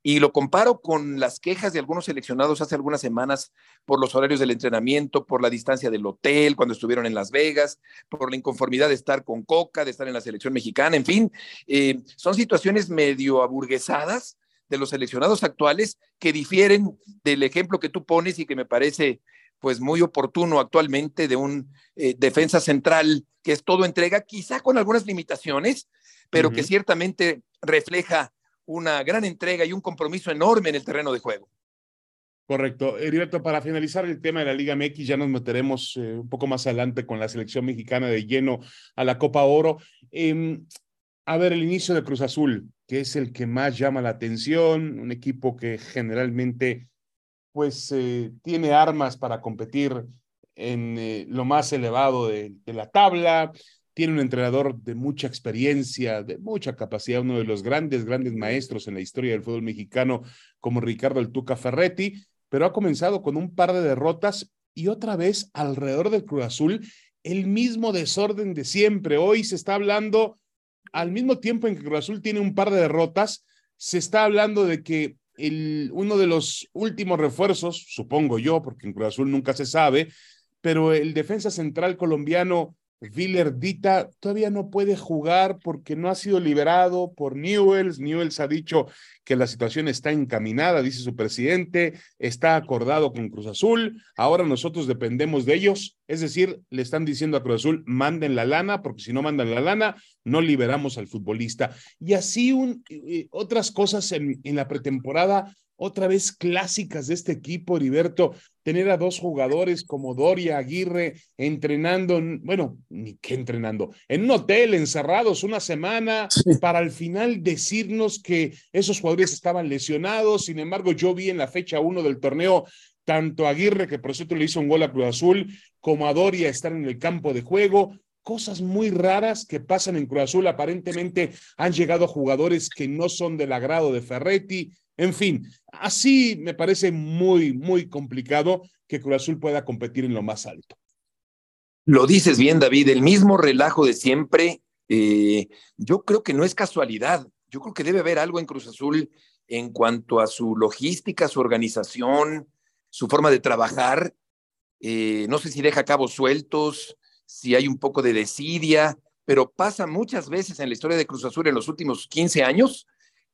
y 0.00 0.20
lo 0.20 0.32
comparo 0.32 0.80
con 0.80 1.18
las 1.18 1.40
quejas 1.40 1.72
de 1.72 1.80
algunos 1.80 2.04
seleccionados 2.04 2.60
hace 2.60 2.76
algunas 2.76 3.00
semanas 3.00 3.52
por 3.84 4.00
los 4.00 4.14
horarios 4.14 4.38
del 4.38 4.52
entrenamiento, 4.52 5.26
por 5.26 5.42
la 5.42 5.50
distancia 5.50 5.90
del 5.90 6.06
hotel, 6.06 6.54
cuando 6.54 6.72
estuvieron 6.72 7.04
en 7.04 7.14
Las 7.14 7.32
Vegas, 7.32 7.80
por 8.08 8.30
la 8.30 8.36
inconformidad 8.36 8.88
de 8.88 8.94
estar 8.94 9.24
con 9.24 9.42
Coca, 9.42 9.84
de 9.84 9.90
estar 9.90 10.06
en 10.06 10.14
la 10.14 10.20
selección 10.20 10.52
mexicana, 10.52 10.96
en 10.96 11.04
fin, 11.04 11.32
eh, 11.66 12.00
son 12.16 12.34
situaciones 12.34 12.88
medio 12.88 13.42
aburguesadas 13.42 14.38
de 14.68 14.78
los 14.78 14.90
seleccionados 14.90 15.42
actuales 15.42 15.98
que 16.20 16.32
difieren 16.32 16.96
del 17.24 17.42
ejemplo 17.42 17.80
que 17.80 17.88
tú 17.88 18.04
pones 18.04 18.38
y 18.38 18.46
que 18.46 18.54
me 18.54 18.64
parece 18.64 19.20
pues 19.60 19.80
muy 19.80 20.00
oportuno 20.00 20.58
actualmente 20.58 21.28
de 21.28 21.36
un 21.36 21.72
eh, 21.94 22.14
defensa 22.18 22.60
central 22.60 23.26
que 23.42 23.52
es 23.52 23.62
todo 23.62 23.84
entrega, 23.84 24.22
quizá 24.22 24.60
con 24.60 24.78
algunas 24.78 25.06
limitaciones, 25.06 25.88
pero 26.30 26.48
uh 26.48 26.50
-huh. 26.50 26.54
que 26.56 26.62
ciertamente 26.62 27.42
refleja 27.62 28.32
una 28.66 29.02
gran 29.02 29.24
entrega 29.24 29.64
y 29.64 29.72
un 29.72 29.80
compromiso 29.80 30.30
enorme 30.30 30.70
en 30.70 30.76
el 30.76 30.84
terreno 30.84 31.12
de 31.12 31.18
juego. 31.18 31.48
Correcto. 32.46 32.98
Heriberto, 32.98 33.42
para 33.42 33.62
finalizar 33.62 34.04
el 34.04 34.20
tema 34.20 34.40
de 34.40 34.46
la 34.46 34.54
Liga 34.54 34.74
MX, 34.74 35.06
ya 35.06 35.16
nos 35.16 35.28
meteremos 35.28 35.96
eh, 35.96 36.14
un 36.14 36.28
poco 36.28 36.48
más 36.48 36.66
adelante 36.66 37.06
con 37.06 37.20
la 37.20 37.28
selección 37.28 37.64
mexicana 37.64 38.08
de 38.08 38.26
lleno 38.26 38.58
a 38.96 39.04
la 39.04 39.18
Copa 39.18 39.44
Oro. 39.44 39.78
Eh, 40.10 40.58
a 41.26 41.36
ver, 41.36 41.52
el 41.52 41.62
inicio 41.62 41.94
de 41.94 42.02
Cruz 42.02 42.22
Azul, 42.22 42.68
que 42.88 43.00
es 43.00 43.14
el 43.14 43.32
que 43.32 43.46
más 43.46 43.78
llama 43.78 44.02
la 44.02 44.08
atención, 44.08 44.98
un 44.98 45.12
equipo 45.12 45.54
que 45.54 45.78
generalmente 45.78 46.89
pues 47.52 47.90
eh, 47.92 48.32
tiene 48.42 48.72
armas 48.72 49.16
para 49.16 49.40
competir 49.40 50.04
en 50.54 50.96
eh, 50.98 51.26
lo 51.28 51.44
más 51.44 51.72
elevado 51.72 52.28
de, 52.28 52.54
la 52.66 52.88
tabla, 52.88 53.52
tiene 53.94 54.12
un 54.12 54.20
entrenador 54.20 54.76
de 54.76 54.94
mucha 54.94 55.26
experiencia, 55.26 56.22
de 56.22 56.38
mucha 56.38 56.76
capacidad, 56.76 57.22
uno 57.22 57.38
de 57.38 57.44
los 57.44 57.62
grandes, 57.62 58.04
grandes 58.04 58.34
maestros 58.34 58.86
en 58.86 58.94
la 58.94 59.00
historia 59.00 59.32
del 59.32 59.42
fútbol 59.42 59.62
mexicano 59.62 60.22
como 60.60 60.80
Ricardo 60.80 61.20
El 61.20 61.32
Tuca 61.32 61.56
Ferretti, 61.56 62.14
pero 62.48 62.66
ha 62.66 62.72
comenzado 62.72 63.22
con 63.22 63.36
un 63.36 63.54
par 63.54 63.72
de 63.72 63.80
derrotas 63.80 64.52
y 64.74 64.88
otra 64.88 65.16
vez 65.16 65.50
alrededor 65.52 66.10
del 66.10 66.24
Cruz 66.24 66.44
Azul 66.44 66.80
el 67.22 67.46
mismo 67.46 67.92
desorden 67.92 68.54
de 68.54 68.64
siempre. 68.64 69.18
Hoy 69.18 69.44
se 69.44 69.54
está 69.54 69.74
hablando, 69.74 70.38
al 70.92 71.10
mismo 71.10 71.38
tiempo 71.38 71.68
en 71.68 71.76
que 71.76 71.84
Cruz 71.84 71.98
Azul 71.98 72.22
tiene 72.22 72.40
un 72.40 72.54
par 72.54 72.70
de 72.70 72.80
derrotas, 72.80 73.44
se 73.76 73.98
está 73.98 74.24
hablando 74.24 74.66
de 74.66 74.82
que 74.82 75.16
uno 75.92 76.16
de 76.16 76.26
los 76.26 76.68
últimos 76.72 77.18
refuerzos, 77.18 77.86
supongo 77.88 78.38
yo, 78.38 78.62
porque 78.62 78.86
en 78.86 78.92
Cruz 78.92 79.08
Azul 79.08 79.30
nunca 79.30 79.52
se 79.52 79.66
sabe, 79.66 80.08
pero 80.60 80.92
el 80.92 81.14
defensa 81.14 81.50
central 81.50 81.96
colombiano 81.96 82.76
Viller 83.00 83.58
Dita 83.58 84.10
todavía 84.20 84.50
no 84.50 84.68
puede 84.68 84.96
jugar 84.96 85.58
porque 85.62 85.96
no 85.96 86.10
ha 86.10 86.14
sido 86.14 86.38
liberado 86.38 87.12
por 87.14 87.34
Newells. 87.34 87.98
Newells 87.98 88.40
ha 88.40 88.46
dicho 88.46 88.86
que 89.24 89.36
la 89.36 89.46
situación 89.46 89.88
está 89.88 90.12
encaminada, 90.12 90.82
dice 90.82 90.98
su 90.98 91.16
presidente, 91.16 91.94
está 92.18 92.56
acordado 92.56 93.12
con 93.12 93.30
Cruz 93.30 93.46
Azul. 93.46 94.02
Ahora 94.16 94.44
nosotros 94.44 94.86
dependemos 94.86 95.46
de 95.46 95.54
ellos, 95.54 95.96
es 96.08 96.20
decir, 96.20 96.60
le 96.68 96.82
están 96.82 97.06
diciendo 97.06 97.38
a 97.38 97.42
Cruz 97.42 97.62
Azul, 97.62 97.82
manden 97.86 98.34
la 98.34 98.44
lana, 98.44 98.82
porque 98.82 99.02
si 99.02 99.12
no 99.12 99.22
mandan 99.22 99.54
la 99.54 99.62
lana, 99.62 99.96
no 100.24 100.42
liberamos 100.42 100.98
al 100.98 101.08
futbolista. 101.08 101.74
Y 101.98 102.12
así 102.12 102.52
un, 102.52 102.84
otras 103.30 103.70
cosas 103.70 104.12
en 104.12 104.40
la 104.56 104.68
pretemporada 104.68 105.54
otra 105.82 106.08
vez 106.08 106.30
clásicas 106.30 107.06
de 107.06 107.14
este 107.14 107.32
equipo, 107.32 107.78
Heriberto, 107.78 108.34
tener 108.62 108.90
a 108.90 108.98
dos 108.98 109.18
jugadores 109.18 109.82
como 109.82 110.14
Doria 110.14 110.58
Aguirre 110.58 111.14
entrenando, 111.38 112.20
bueno, 112.42 112.76
ni 112.90 113.14
qué 113.14 113.32
entrenando, 113.32 113.90
en 114.06 114.24
un 114.24 114.30
hotel 114.32 114.74
encerrados 114.74 115.42
una 115.42 115.58
semana 115.58 116.28
para 116.60 116.80
al 116.80 116.90
final 116.90 117.42
decirnos 117.42 118.22
que 118.22 118.52
esos 118.72 119.00
jugadores 119.00 119.32
estaban 119.32 119.70
lesionados. 119.70 120.44
Sin 120.44 120.58
embargo, 120.58 120.92
yo 120.92 121.14
vi 121.14 121.30
en 121.30 121.38
la 121.38 121.48
fecha 121.48 121.80
uno 121.80 122.02
del 122.02 122.20
torneo 122.20 122.66
tanto 123.06 123.46
a 123.46 123.50
Aguirre, 123.50 123.88
que 123.88 123.98
por 123.98 124.14
cierto 124.14 124.36
le 124.36 124.44
hizo 124.44 124.60
un 124.60 124.68
gol 124.68 124.82
a 124.82 124.92
Cruz 124.92 125.06
Azul, 125.06 125.46
como 125.80 126.06
a 126.06 126.12
Doria 126.12 126.50
estar 126.50 126.72
en 126.72 126.84
el 126.84 126.98
campo 126.98 127.32
de 127.32 127.40
juego 127.40 127.94
cosas 128.22 128.60
muy 128.60 128.90
raras 128.90 129.46
que 129.46 129.60
pasan 129.60 129.96
en 129.96 130.06
Cruz 130.06 130.22
Azul. 130.22 130.46
Aparentemente 130.46 131.32
han 131.56 131.72
llegado 131.72 132.06
jugadores 132.06 132.68
que 132.68 132.86
no 132.86 133.08
son 133.08 133.36
del 133.36 133.52
agrado 133.52 133.92
de 133.92 134.02
Ferretti. 134.02 134.72
En 135.00 135.14
fin, 135.14 135.50
así 135.72 136.36
me 136.38 136.52
parece 136.52 136.92
muy, 136.92 137.54
muy 137.54 137.88
complicado 137.88 138.60
que 138.86 139.00
Cruz 139.00 139.16
Azul 139.16 139.40
pueda 139.40 139.64
competir 139.64 140.04
en 140.04 140.12
lo 140.12 140.20
más 140.20 140.44
alto. 140.44 140.76
Lo 141.86 142.06
dices 142.06 142.36
bien, 142.38 142.58
David, 142.58 142.90
el 142.90 143.00
mismo 143.00 143.38
relajo 143.38 143.86
de 143.86 143.94
siempre. 143.94 144.60
Eh, 144.90 145.48
yo 145.78 146.04
creo 146.04 146.22
que 146.22 146.34
no 146.34 146.44
es 146.44 146.54
casualidad. 146.54 147.26
Yo 147.48 147.60
creo 147.60 147.72
que 147.72 147.82
debe 147.82 148.00
haber 148.00 148.18
algo 148.18 148.40
en 148.40 148.44
Cruz 148.44 148.66
Azul 148.66 149.10
en 149.46 149.72
cuanto 149.72 150.20
a 150.20 150.26
su 150.26 150.54
logística, 150.54 151.28
su 151.28 151.40
organización, 151.40 152.52
su 152.90 153.08
forma 153.08 153.30
de 153.30 153.40
trabajar. 153.40 154.14
Eh, 154.80 155.24
no 155.30 155.38
sé 155.38 155.50
si 155.50 155.62
deja 155.62 155.86
cabos 155.86 156.12
sueltos, 156.12 156.98
si 157.24 157.54
hay 157.54 157.66
un 157.66 157.78
poco 157.78 158.02
de 158.02 158.12
desidia, 158.12 158.98
pero 159.24 159.50
pasa 159.50 159.86
muchas 159.86 160.28
veces 160.28 160.60
en 160.60 160.68
la 160.68 160.74
historia 160.74 160.98
de 160.98 161.06
Cruz 161.06 161.24
Azul 161.24 161.48
en 161.48 161.54
los 161.54 161.68
últimos 161.68 162.06
15 162.06 162.42
años 162.44 162.86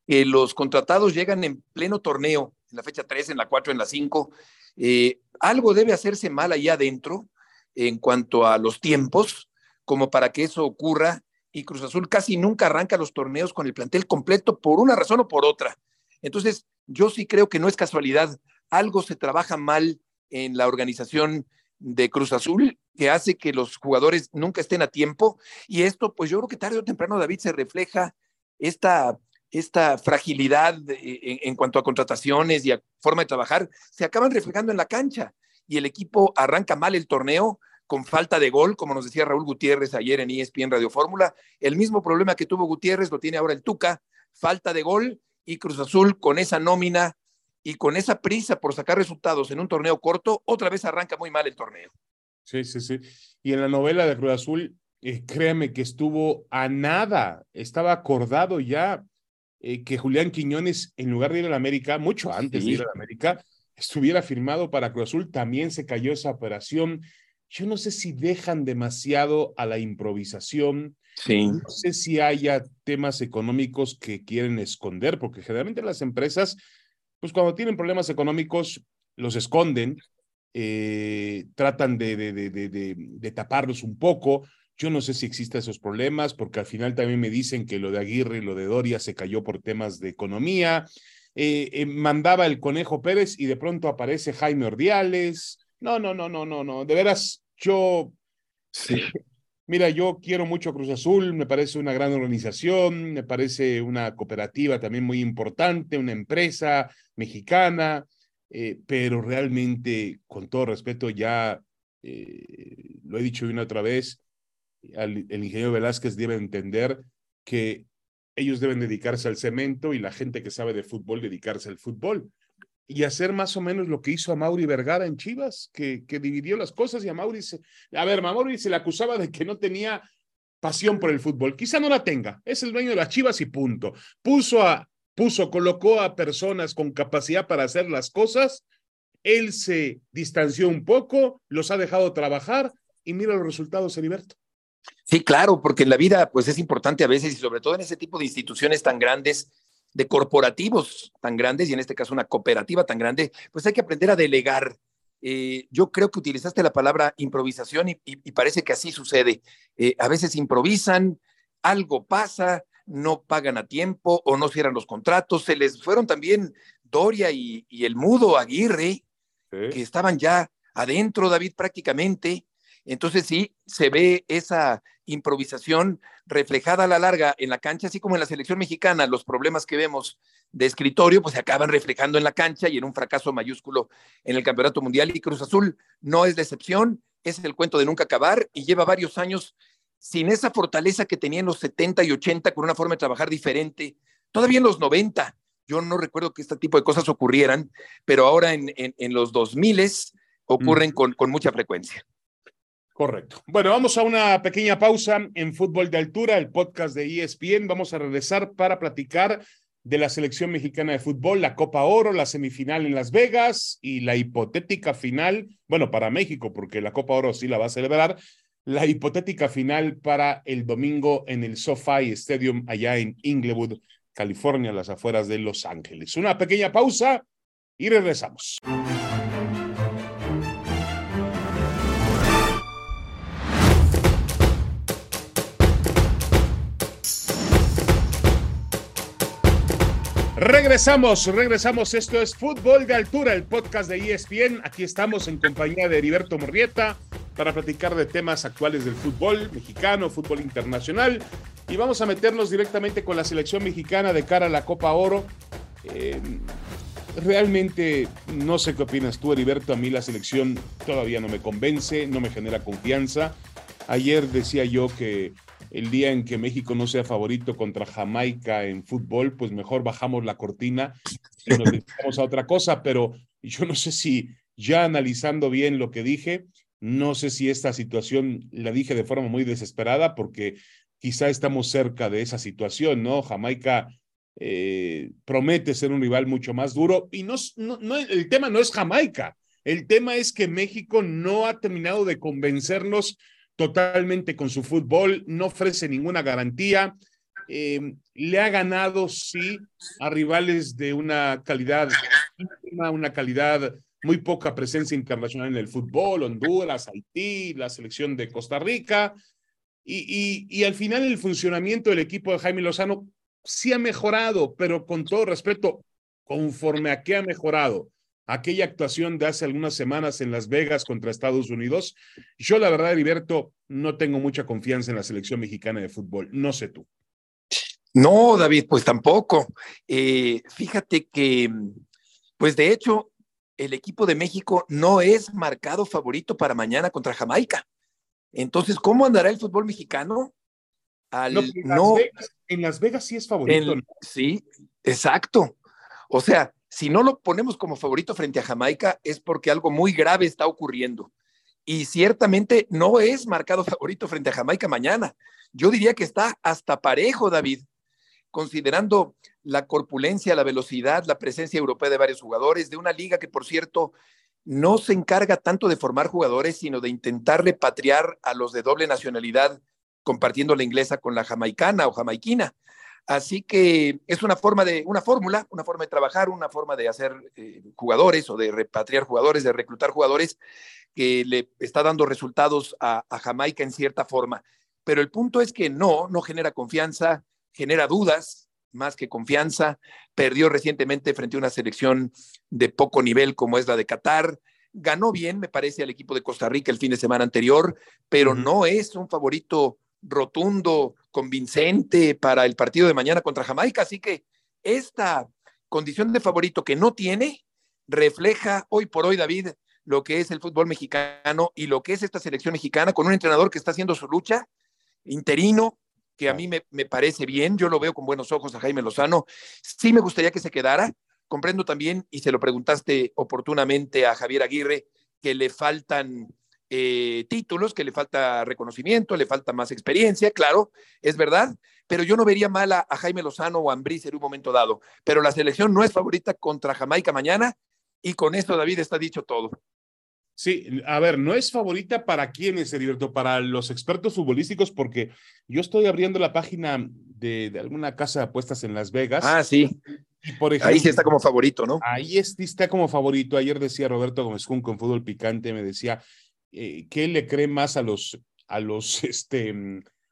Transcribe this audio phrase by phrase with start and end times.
[0.07, 3.87] los contratados llegan en pleno torneo, en la fecha 3, en la 4, en la
[3.87, 4.31] 5.
[4.77, 7.29] Eh, algo debe hacerse mal ahí adentro
[7.75, 9.51] en cuanto a los tiempos,
[9.85, 11.23] como para que eso ocurra.
[11.53, 15.21] Y Cruz Azul casi nunca arranca los torneos con el plantel completo por una razón
[15.21, 15.79] o por otra.
[16.23, 18.39] Entonces, yo sí creo que no es casualidad.
[18.71, 21.47] Algo se trabaja mal en la organización
[21.79, 25.39] de Cruz Azul que hace que los jugadores nunca estén a tiempo.
[25.67, 28.15] Y esto, pues yo creo que tarde o temprano, David, se refleja
[28.59, 29.19] esta
[29.59, 34.79] esta fragilidad en, cuanto a contrataciones y a forma de trabajar se acaban reflejando en
[34.79, 35.35] la cancha
[35.67, 39.45] y el equipo arranca mal el torneo con falta de gol, como nos decía Raúl
[39.45, 41.35] Gutiérrez ayer en ESPN Radio Fórmula.
[41.61, 45.59] El mismo problema que tuvo Gutiérrez lo tiene ahora el Tuca, falta de gol y
[45.59, 47.17] Cruz Azul con esa nómina
[47.63, 51.31] y con esa prisa por sacar resultados en un torneo corto, otra vez arranca muy
[51.31, 51.91] mal el torneo.
[52.45, 53.01] Sí, sí, sí.
[53.43, 58.61] Y en la novela de Cruz Azul, eh, créeme que estuvo a nada, estaba acordado
[58.61, 59.05] ya
[59.61, 62.81] eh, que Julián Quiñones, en lugar de ir a la América, mucho antes de ir
[62.81, 63.45] a la América,
[63.77, 67.03] estuviera firmado para Cruz Azul, también se cayó esa operación.
[67.49, 70.97] Yo no sé si dejan demasiado a la improvisación.
[71.17, 71.47] Sí.
[71.47, 76.57] No sé si haya temas económicos que quieren esconder, porque generalmente las empresas,
[77.21, 78.83] pues cuando tienen problemas económicos,
[79.17, 79.99] los esconden,
[80.59, 84.47] eh, tratan de, de, de, de, taparlos un poco.
[84.79, 87.91] Yo no sé si existen esos problemas, porque al final también me dicen que lo
[87.91, 90.85] de Aguirre y lo de Doria se cayó por temas de economía.
[91.35, 95.59] Eh, eh, mandaba el Conejo Pérez y de pronto aparece Jaime Ordiales.
[95.81, 96.85] No, no, no, no, no, no.
[96.85, 98.13] De veras, yo.
[98.71, 99.01] Sí.
[99.67, 104.79] Mira, yo quiero mucho Cruz Azul, me parece una gran organización, me parece una cooperativa
[104.79, 108.07] también muy importante, una empresa mexicana,
[108.49, 111.61] eh, pero realmente, con todo respeto, ya
[112.03, 114.21] lo he dicho una otra vez,
[114.95, 117.01] el ingeniero Velázquez debe entender
[117.45, 117.87] que
[118.37, 122.31] ellos deben dedicarse al cemento y la gente que sabe de fútbol dedicarse al fútbol.
[122.87, 126.57] Y hacer más o menos lo que hizo a Mauri Vergara en Chivas, que, dividió
[126.57, 127.61] las cosas y a Mauri se...
[127.93, 130.03] A ver, a Mauri se le acusaba de que no tenía
[130.61, 131.57] pasión por el fútbol.
[131.57, 133.95] Quizá no la tenga, es el dueño de las Chivas y punto.
[134.23, 138.65] Puso a, puso, colocó a personas con capacidad para hacer las cosas,
[139.25, 142.73] él se distanció un poco, los ha dejado trabajar
[143.03, 144.37] y mira los resultados, Heriberto.
[145.05, 147.81] Sí, claro, porque en la vida pues es importante a veces y sobre todo en
[147.81, 149.51] ese tipo de instituciones tan grandes,
[149.95, 153.81] de corporativos tan grandes y en este caso una cooperativa tan grande, pues hay que
[153.81, 154.77] aprender a delegar.
[155.23, 159.43] Eh, yo creo que utilizaste la palabra improvisación y, parece que así sucede.
[159.77, 161.19] Eh, a veces improvisan,
[161.63, 165.45] algo pasa, no pagan a tiempo o no cierran los contratos.
[165.45, 169.05] Se les fueron también Doria y, el mudo Aguirre,
[169.51, 172.45] que estaban ya adentro, David, prácticamente.
[172.87, 178.17] Entonces sí, se ve esa improvisación reflejada a la larga en la cancha, así como
[178.17, 180.19] en la selección mexicana, los problemas que vemos
[180.53, 183.89] de escritorio, pues se acaban reflejando en la cancha y en un fracaso mayúsculo
[184.25, 185.11] en el Campeonato Mundial.
[185.15, 188.85] Y Cruz Azul no es la excepción, es el cuento de nunca acabar y lleva
[188.85, 189.57] varios años
[189.99, 193.29] sin esa fortaleza que tenía en los 70 y 80 con una forma de trabajar
[193.29, 193.97] diferente,
[194.31, 195.37] todavía en los 90.
[195.67, 197.73] Yo no recuerdo que este tipo de cosas ocurrieran,
[198.05, 199.91] pero ahora en, en, los 2000
[200.45, 202.07] ocurren con, con mucha frecuencia.
[202.97, 203.43] Correcto.
[203.47, 207.67] Bueno, vamos a una pequeña pausa en Fútbol de Altura, el podcast de ESPN.
[207.67, 209.45] Vamos a regresar para platicar
[209.83, 214.01] de la selección mexicana de fútbol, la Copa Oro, la semifinal en Las Vegas y
[214.01, 218.17] la hipotética final, bueno, para México, porque la Copa Oro sí la va a celebrar,
[218.65, 223.79] la hipotética final para el domingo en el SoFi Stadium allá en Inglewood,
[224.15, 226.17] California, las afueras de Los Ángeles.
[226.17, 227.23] Una pequeña pausa
[227.77, 228.59] y regresamos.
[240.37, 241.95] Regresamos, regresamos.
[241.95, 244.61] Esto es Fútbol de Altura, el podcast de ESPN.
[244.65, 246.99] Aquí estamos en compañía de Heriberto Murrieta
[247.39, 251.23] para platicar de temas actuales del fútbol mexicano, fútbol internacional.
[251.71, 255.25] Y vamos a meternos directamente con la selección mexicana de cara a la Copa Oro.
[255.85, 256.21] Eh,
[257.25, 259.73] realmente no sé qué opinas tú, Heriberto.
[259.73, 263.35] A mí la selección todavía no me convence, no me genera confianza.
[263.89, 265.33] Ayer decía yo que
[265.77, 270.25] el día en que México no sea favorito contra Jamaica en fútbol, pues mejor bajamos
[270.25, 270.95] la cortina
[271.45, 273.13] y nos dedicamos a otra cosa, pero
[273.43, 276.47] yo no sé si ya analizando bien lo que dije,
[276.81, 280.55] no sé si esta situación la dije de forma muy desesperada porque
[280.99, 283.21] quizá estamos cerca de esa situación, ¿no?
[283.21, 283.89] Jamaica
[284.41, 288.73] eh, promete ser un rival mucho más duro y no, no, el tema no es
[288.73, 293.19] Jamaica, el tema es que México no ha terminado de convencernos
[293.57, 296.97] totalmente con su fútbol, no ofrece ninguna garantía.
[297.49, 299.59] Eh, le ha ganado, sí,
[300.01, 301.89] a rivales de una calidad,
[302.93, 308.59] una calidad muy poca presencia internacional en el fútbol, Honduras, Haití, la selección de Costa
[308.59, 309.15] Rica.
[309.85, 313.09] Y, al final el funcionamiento del equipo de Jaime Lozano
[313.45, 315.85] sí ha mejorado, pero con todo respeto,
[316.25, 317.89] conforme a qué ha mejorado
[318.27, 321.95] aquella actuación de hace algunas semanas en Las Vegas contra Estados Unidos.
[322.39, 326.29] Yo, la verdad, Heriberto, no tengo mucha confianza en la selección mexicana de fútbol.
[326.33, 326.87] No sé tú.
[327.95, 329.47] No, David, pues tampoco.
[329.89, 331.51] Eh, fíjate que,
[332.37, 333.11] pues de hecho,
[333.57, 337.67] el equipo de México no es marcado favorito para mañana contra Jamaica.
[338.33, 340.35] Entonces, ¿cómo andará el fútbol mexicano?
[341.11, 343.75] Al no, en, Las Vegas, en, Las Vegas, sí es favorito.
[344.03, 344.45] Sí,
[344.83, 345.57] exacto.
[346.11, 349.93] O sea, si no lo ponemos como favorito frente a Jamaica es porque algo muy
[349.93, 351.11] grave está ocurriendo.
[351.65, 355.17] Y ciertamente no es marcado favorito frente a Jamaica mañana.
[355.55, 357.63] Yo diría que está hasta parejo, David,
[358.31, 363.29] considerando la corpulencia, la velocidad, la presencia europea de varios jugadores, de una liga que,
[363.29, 363.95] por cierto,
[364.45, 368.87] no se encarga tanto de formar jugadores, sino de intentar repatriar a los de doble
[368.87, 369.63] nacionalidad,
[370.03, 372.55] compartiendo la inglesa con la jamaicana o jamaiquina.
[373.07, 376.89] Así que es una forma de, una fórmula, una forma de trabajar, una forma de
[376.89, 380.39] hacer eh, jugadores o de repatriar jugadores, de reclutar jugadores
[380.95, 384.43] que le está dando resultados a, a, Jamaica en cierta forma.
[384.83, 389.79] Pero el punto es que no, no genera confianza, genera dudas más que confianza.
[390.15, 392.13] Perdió recientemente frente a una selección
[392.51, 394.41] de poco nivel como es la de Qatar.
[394.73, 397.77] Ganó bien, me parece, al equipo de Costa Rica el fin de semana anterior,
[398.09, 403.81] pero no es un favorito rotundo, convincente para el partido de mañana contra Jamaica.
[403.81, 404.27] Así que
[404.63, 405.27] esta
[405.71, 407.43] condición de favorito que no tiene
[407.89, 409.49] refleja hoy por hoy, David,
[409.85, 413.15] lo que es el fútbol mexicano y lo que es esta selección mexicana con un
[413.15, 414.47] entrenador que está haciendo su lucha,
[415.07, 415.79] interino,
[416.19, 418.83] que a mí me, me parece bien, yo lo veo con buenos ojos a Jaime
[418.83, 419.25] Lozano.
[419.63, 420.93] Sí me gustaría que se quedara.
[421.29, 424.87] Comprendo también, y se lo preguntaste oportunamente a Javier Aguirre,
[425.23, 426.29] que le faltan
[426.69, 431.55] eh, títulos, que le falta reconocimiento, le falta más experiencia, claro, es verdad,
[431.87, 434.81] pero yo no vería mal a, Jaime Lozano o a Ambris en un momento dado.
[435.05, 437.57] Pero la selección no es favorita contra Jamaica mañana
[438.03, 439.51] y con esto David está dicho todo.
[440.35, 445.11] Sí, a ver, no es favorita para quiénes, Heriberto, para los expertos futbolísticos, porque
[445.49, 449.25] yo estoy abriendo la página de, alguna casa de apuestas en Las Vegas.
[449.25, 449.71] Ah, sí.
[450.23, 451.79] Y por ejemplo, ahí sí está como favorito, ¿no?
[451.83, 453.39] Ahí está como favorito.
[453.39, 456.03] Ayer decía Roberto Gómez Junco en Fútbol Picante, me decía,
[456.53, 459.55] eh, que él le cree más a los, a los, este,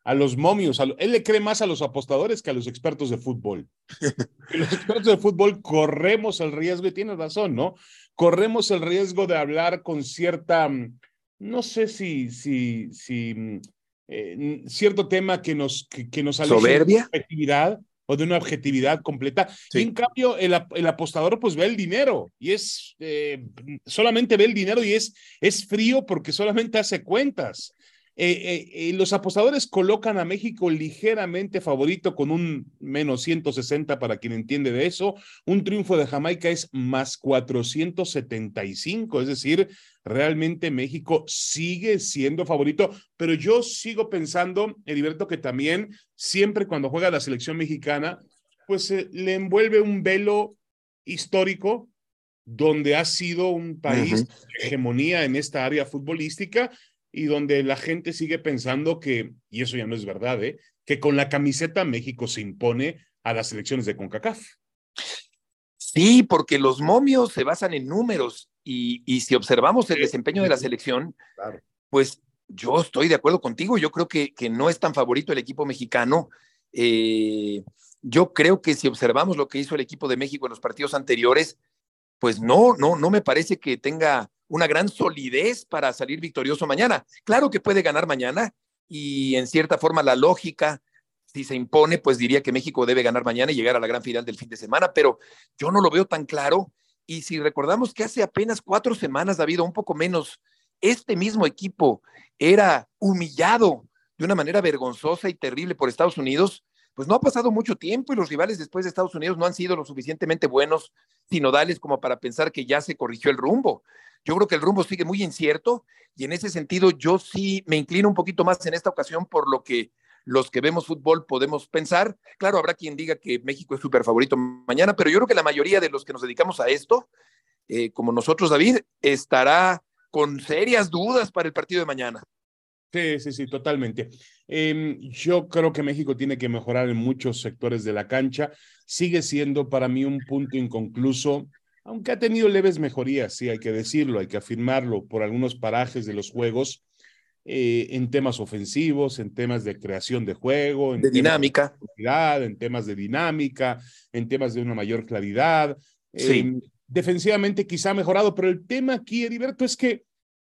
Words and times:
a 0.05 0.14
los 0.14 0.37
momios, 0.37 0.81
él 0.99 1.12
le 1.12 1.23
cree 1.23 1.40
más 1.40 1.62
a 1.62 1.66
los 1.66 1.83
apostadores 1.83 2.42
que 2.42 2.51
a 2.51 2.55
los 2.55 2.66
expertos 2.66 3.11
de 3.11 3.18
fútbol. 3.18 3.68
los 4.51 4.73
expertos 4.73 5.07
de 5.07 5.16
fútbol 5.18 5.62
corremos 5.62 6.40
el 6.40 6.53
riesgo, 6.53 6.87
y 6.88 6.92
tienes 6.92 7.18
razón, 7.18 7.55
¿no? 7.55 7.75
Corremos 8.14 8.70
el 8.70 8.81
riesgo 8.81 9.27
de 9.27 9.37
hablar 9.37 9.83
con 9.83 10.05
cierta, 10.05 10.70
no 11.38 11.62
sé 11.62 11.88
si, 11.88 12.31
si, 12.31 12.92
si, 12.92 13.61
eh, 14.09 14.62
cierto 14.66 15.09
tema 15.09 15.42
que 15.42 15.55
nos, 15.55 15.88
que, 15.88 16.09
que 16.09 16.23
nos 16.23 16.37
¿Soberbia? 16.37 17.09
actividad 17.12 17.81
o 18.07 18.17
de 18.17 18.25
una 18.25 18.37
objetividad 18.37 19.01
completa. 19.03 19.49
Y 19.73 19.83
en 19.83 19.93
cambio, 19.93 20.37
el, 20.37 20.55
el, 20.75 20.87
apostador 20.87 21.38
pues 21.40 21.57
ve 21.57 21.67
el 21.67 21.77
dinero 21.77 22.33
y 22.38 22.53
es, 22.53 22.95
eh, 22.99 23.45
solamente 23.87 24.37
ve 24.37 24.45
el 24.45 24.55
dinero 24.55 24.83
y 24.83 24.93
es, 24.93 25.14
es 25.40 25.67
frío 25.67 26.05
porque 26.05 26.33
solamente 26.33 26.79
hace 26.79 27.03
cuentas. 27.03 27.75
Eh, 28.16 28.70
eh, 28.72 28.92
los 28.92 29.12
apostadores 29.12 29.66
colocan 29.66 30.18
a 30.18 30.24
México 30.24 30.70
ligeramente 30.70 31.61
favorito 31.61 32.14
con 32.14 32.31
un 32.31 32.70
menos 32.79 33.22
160 33.22 33.98
para 33.98 34.18
quien 34.18 34.33
entiende 34.33 34.70
de 34.70 34.87
eso. 34.87 35.16
Un 35.44 35.64
triunfo 35.64 35.96
de 35.96 36.07
Jamaica 36.07 36.48
es 36.48 36.68
más 36.72 37.16
475, 37.16 39.20
es 39.20 39.27
decir, 39.27 39.68
realmente 40.05 40.70
México 40.70 41.24
sigue 41.27 41.98
siendo 41.98 42.46
favorito, 42.46 42.90
pero 43.16 43.35
yo 43.35 43.64
sigo 43.64 44.09
pensando, 44.09 44.77
Heriberto, 44.87 45.27
que 45.27 45.38
también 45.38 45.90
siempre 46.14 46.68
cuando 46.68 46.90
juega 46.90 47.11
la 47.11 47.20
selección 47.20 47.57
mexicana, 47.57 48.20
pues 48.68 48.90
le 48.90 49.35
envuelve 49.35 49.81
un 49.81 50.05
velo 50.05 50.57
histórico 51.05 51.88
donde 52.46 52.94
ha 52.94 53.05
sido 53.05 53.48
un 53.48 53.81
país 53.81 54.27
de 54.27 54.66
hegemonía 54.66 55.24
en 55.24 55.35
esta 55.35 55.64
área 55.64 55.87
futbolística 55.87 56.70
y 57.14 57.27
donde 57.27 57.62
la 57.62 57.77
gente 57.77 58.12
sigue 58.12 58.38
pensando 58.38 58.98
que, 59.00 59.35
y 59.50 59.62
eso 59.62 59.77
ya 59.77 59.87
no 59.87 59.94
es 59.94 60.05
verdad, 60.05 60.42
¿eh? 60.42 60.59
que 60.85 61.00
con 61.00 61.16
la 61.16 61.29
camiseta 61.29 61.85
México 61.85 62.27
se 62.27 62.40
impone 62.40 63.07
a 63.22 63.33
las 63.33 63.53
elecciones 63.53 63.87
de 63.87 63.96
CONCACAF. 63.96 64.44
Sí, 65.77 66.24
porque 66.24 66.59
los 66.59 66.81
momios 66.81 67.33
se 67.33 67.44
basan 67.44 67.72
en 67.72 67.87
números 67.87 68.50
y, 68.64 69.03
y 69.07 69.20
si 69.20 69.35
observamos 69.35 69.88
el 69.90 70.00
desempeño 70.00 70.42
de 70.42 70.48
la 70.48 70.57
selección, 70.57 71.14
pues 71.88 72.20
yo 72.48 72.81
estoy 72.81 73.09
de 73.09 73.14
acuerdo 73.14 73.40
contigo, 73.40 73.79
yo 73.79 73.90
creo 73.90 74.09
que, 74.09 74.35
que 74.35 74.50
no 74.50 74.68
es 74.68 74.79
tan 74.81 74.94
favorito 74.94 75.33
el 75.33 75.38
equipo 75.38 75.64
mexicano. 75.64 76.31
Eh, 76.72 77.62
yo 78.03 78.33
creo 78.33 78.61
que 78.61 78.74
si 78.74 78.88
observamos 78.88 79.37
lo 79.37 79.48
que 79.48 79.59
hizo 79.59 79.74
el 79.74 79.81
equipo 79.81 80.09
de 80.09 80.16
México 80.16 80.46
en 80.46 80.50
los 80.50 80.61
partidos 80.61 80.94
anteriores, 80.94 81.59
pues 82.24 82.40
no, 82.40 82.74
no, 82.78 82.96
no 82.96 83.10
me 83.10 83.20
parece 83.20 83.58
que 83.58 83.76
tenga 83.76 84.30
una 84.48 84.66
gran 84.66 84.88
solidez 84.88 85.66
para 85.66 85.92
salir 85.92 86.20
victorioso 86.20 86.66
mañana. 86.66 87.04
Claro 87.22 87.50
que 87.50 87.60
puede 87.60 87.82
ganar 87.82 88.06
mañana 88.06 88.54
y 88.88 89.37
en 89.37 89.46
cierta 89.46 89.76
forma 89.76 90.02
la 90.02 90.16
lógica, 90.16 90.80
si 91.26 91.44
se 91.44 91.54
impone, 91.54 91.98
pues 91.98 92.16
diría 92.16 92.42
que 92.42 92.50
México 92.50 92.87
debe 92.87 93.02
ganar 93.02 93.26
mañana 93.26 93.52
y 93.52 93.54
llegar 93.54 93.76
a 93.76 93.78
la 93.78 93.87
gran 93.87 94.00
final 94.00 94.24
del 94.24 94.38
fin 94.38 94.48
de 94.48 94.56
semana, 94.56 94.94
pero 94.94 95.18
yo 95.58 95.70
no 95.70 95.82
lo 95.82 95.90
veo 95.90 96.06
tan 96.06 96.24
claro. 96.24 96.72
Y 97.04 97.20
si 97.20 97.38
recordamos 97.40 97.92
que 97.92 98.04
hace 98.04 98.22
apenas 98.22 98.62
cuatro 98.62 98.94
semanas, 98.94 99.37
David, 99.37 99.60
o 99.60 99.64
un 99.64 99.74
poco 99.74 99.94
menos, 99.94 100.40
este 100.80 101.16
mismo 101.16 101.44
equipo 101.44 102.00
era 102.38 102.88
humillado 102.98 103.87
de 104.16 104.24
una 104.24 104.34
manera 104.34 104.62
vergonzosa 104.62 105.28
y 105.28 105.34
terrible 105.34 105.74
por 105.74 105.90
Estados 105.90 106.16
Unidos, 106.16 106.64
pues 106.94 107.09
no 107.09 107.14
ha 107.14 107.20
pasado 107.20 107.50
mucho 107.50 107.76
tiempo 107.76 108.12
y 108.12 108.16
los 108.16 108.28
rivales 108.28 108.59
después 108.59 108.85
de 108.85 108.88
Estados 108.88 109.14
Unidos 109.14 109.37
no 109.37 109.46
han 109.46 109.54
sido 109.54 109.76
lo 109.76 109.85
suficientemente 109.85 110.46
buenos, 110.46 110.92
sinodales, 111.28 111.80
como 111.80 112.00
para 112.00 112.20
pensar 112.20 112.52
que 112.52 112.66
ya 112.66 112.80
se 112.80 112.96
corrigió 112.96 113.30
el 113.30 113.37
rumbo. 113.37 113.83
Yo 114.24 114.35
creo 114.37 114.46
que 114.46 114.54
el 114.54 114.61
rumbo 114.61 114.85
sigue 114.85 115.04
muy 115.04 115.22
incierto 115.22 115.85
y 116.16 116.24
en 116.24 116.33
ese 116.33 116.48
sentido 116.48 116.90
yo 116.90 117.18
sí 117.18 117.64
me 117.66 117.76
inclino 117.76 118.09
un 118.09 118.14
poquito 118.14 118.44
más 118.44 118.64
en 118.66 118.74
esta 118.74 118.90
ocasión 118.90 119.26
por 119.26 119.50
lo 119.50 119.62
que 119.64 119.90
los 120.24 120.50
que 120.50 120.61
vemos 120.61 120.87
fútbol 120.87 121.26
podemos 121.26 121.68
pensar. 121.68 122.16
Claro, 122.38 122.59
habrá 122.59 122.74
quien 122.74 122.96
diga 122.96 123.16
que 123.16 123.40
México 123.40 123.74
es 123.74 123.80
súper 123.80 124.04
favorito 124.04 124.37
mañana, 124.37 124.96
pero 124.96 125.11
yo 125.11 125.18
creo 125.18 125.26
que 125.26 125.35
la 125.35 125.42
mayoría 125.42 125.80
de 125.80 125.90
los 125.90 126.04
que 126.04 126.12
nos 126.12 126.22
dedicamos 126.22 126.61
a 126.61 126.68
esto, 126.68 127.09
eh, 127.68 127.90
como 127.92 128.12
nosotros, 128.12 128.50
David, 128.50 128.78
estará 129.02 129.83
con 130.11 130.40
serias 130.40 130.90
dudas 130.90 131.30
para 131.30 131.48
el 131.48 131.52
partido 131.52 131.80
de 131.80 131.87
mañana. 131.87 132.22
Sí, 132.94 133.18
sí, 133.18 133.33
sí, 133.33 133.46
totalmente. 133.46 134.09
Em, 134.46 135.00
yo 135.00 135.48
creo 135.48 135.72
que 135.72 135.83
México 135.83 136.16
tiene 136.16 136.38
que 136.38 136.48
mejorar 136.48 136.88
en 136.88 136.96
muchos 136.96 137.40
sectores 137.40 137.83
de 137.83 137.92
la 137.92 138.07
cancha. 138.07 138.52
Sigue 138.87 139.20
siendo 139.20 139.68
para 139.68 139.88
mí 139.88 140.04
un 140.04 140.20
punto 140.20 140.57
inconcluso, 140.57 141.48
aunque 141.83 142.12
ha 142.12 142.20
tenido 142.20 142.48
leves 142.48 142.78
mejorías, 142.78 143.35
sí, 143.35 143.48
hay 143.48 143.59
que 143.59 143.72
decirlo, 143.72 144.20
hay 144.20 144.28
que 144.28 144.37
afirmarlo, 144.37 145.07
por 145.07 145.24
algunos 145.24 145.57
parajes 145.57 146.07
de 146.07 146.14
los 146.14 146.30
juegos, 146.30 146.85
eh, 147.44 147.88
en 147.90 148.11
temas 148.11 148.38
ofensivos, 148.38 149.18
en 149.18 149.35
temas 149.35 149.64
de 149.64 149.76
creación 149.80 150.24
de 150.24 150.35
juego, 150.35 150.94
en 150.94 151.02
de 151.02 151.11
dinámica. 151.11 151.76
De 151.96 152.44
en 152.44 152.57
temas 152.57 152.87
de 152.87 152.94
dinámica, 152.94 153.80
en 154.12 154.28
temas 154.28 154.54
de 154.54 154.62
una 154.62 154.74
mayor 154.74 155.04
claridad. 155.04 155.76
Sí. 156.14 156.38
Em, 156.38 156.61
defensivamente 156.87 157.66
quizá 157.66 157.90
ha 157.90 157.94
mejorado, 157.94 158.37
pero 158.37 158.48
el 158.48 158.64
tema 158.64 158.94
aquí, 158.94 159.24
Heriberto, 159.24 159.64
es 159.64 159.76
que 159.76 160.04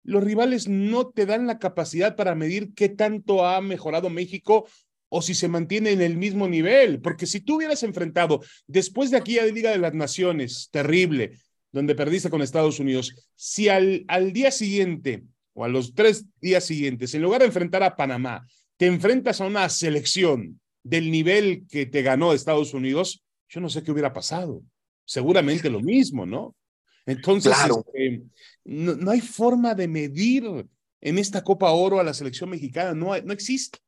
los 0.04 0.22
rivales 0.22 0.68
no 0.68 1.08
te 1.08 1.26
dan 1.26 1.46
la 1.46 1.58
capacidad 1.58 2.16
para 2.16 2.34
medir 2.34 2.72
qué 2.74 2.88
tanto 2.88 3.46
ha 3.46 3.60
mejorado 3.60 4.10
México 4.10 4.66
o 5.08 5.20
si 5.20 5.34
se 5.34 5.48
mantiene 5.48 5.90
en 5.90 6.00
el 6.00 6.16
mismo 6.16 6.48
nivel, 6.48 7.00
porque 7.00 7.26
si 7.26 7.40
tú 7.40 7.56
hubieras 7.56 7.82
enfrentado 7.82 8.40
después 8.66 9.10
de 9.10 9.18
aquella 9.18 9.44
Liga 9.44 9.70
de 9.70 9.78
las 9.78 9.92
Naciones, 9.92 10.68
terrible, 10.72 11.38
donde 11.70 11.94
perdiste 11.94 12.30
con 12.30 12.40
Estados 12.40 12.80
Unidos, 12.80 13.14
si 13.34 13.68
al, 13.68 14.04
al 14.08 14.32
día 14.32 14.50
siguiente 14.50 15.24
o 15.52 15.64
a 15.64 15.68
los 15.68 15.94
tres 15.94 16.24
días 16.40 16.64
siguientes, 16.64 17.14
en 17.14 17.22
lugar 17.22 17.40
de 17.40 17.48
enfrentar 17.48 17.82
a 17.82 17.94
Panamá, 17.94 18.46
te 18.78 18.86
enfrentas 18.86 19.40
a 19.40 19.46
una 19.46 19.68
selección 19.68 20.60
del 20.82 21.10
nivel 21.10 21.66
que 21.70 21.86
te 21.86 22.02
ganó 22.02 22.32
Estados 22.32 22.74
Unidos, 22.74 23.22
yo 23.48 23.60
no 23.60 23.68
sé 23.68 23.82
qué 23.82 23.92
hubiera 23.92 24.12
pasado. 24.12 24.62
Seguramente 25.04 25.68
lo 25.68 25.80
mismo, 25.80 26.24
¿no? 26.24 26.54
Entonces, 27.06 27.52
este, 27.58 28.22
no, 28.64 29.10
hay 29.10 29.20
forma 29.20 29.74
de 29.74 29.88
medir 29.88 30.44
en 31.00 31.18
esta 31.18 31.42
Copa 31.42 31.70
Oro 31.70 31.98
a 31.98 32.04
la 32.04 32.14
selección 32.14 32.50
mexicana, 32.50 32.94
no, 32.94 33.18
no 33.22 33.32
existe. 33.32 33.78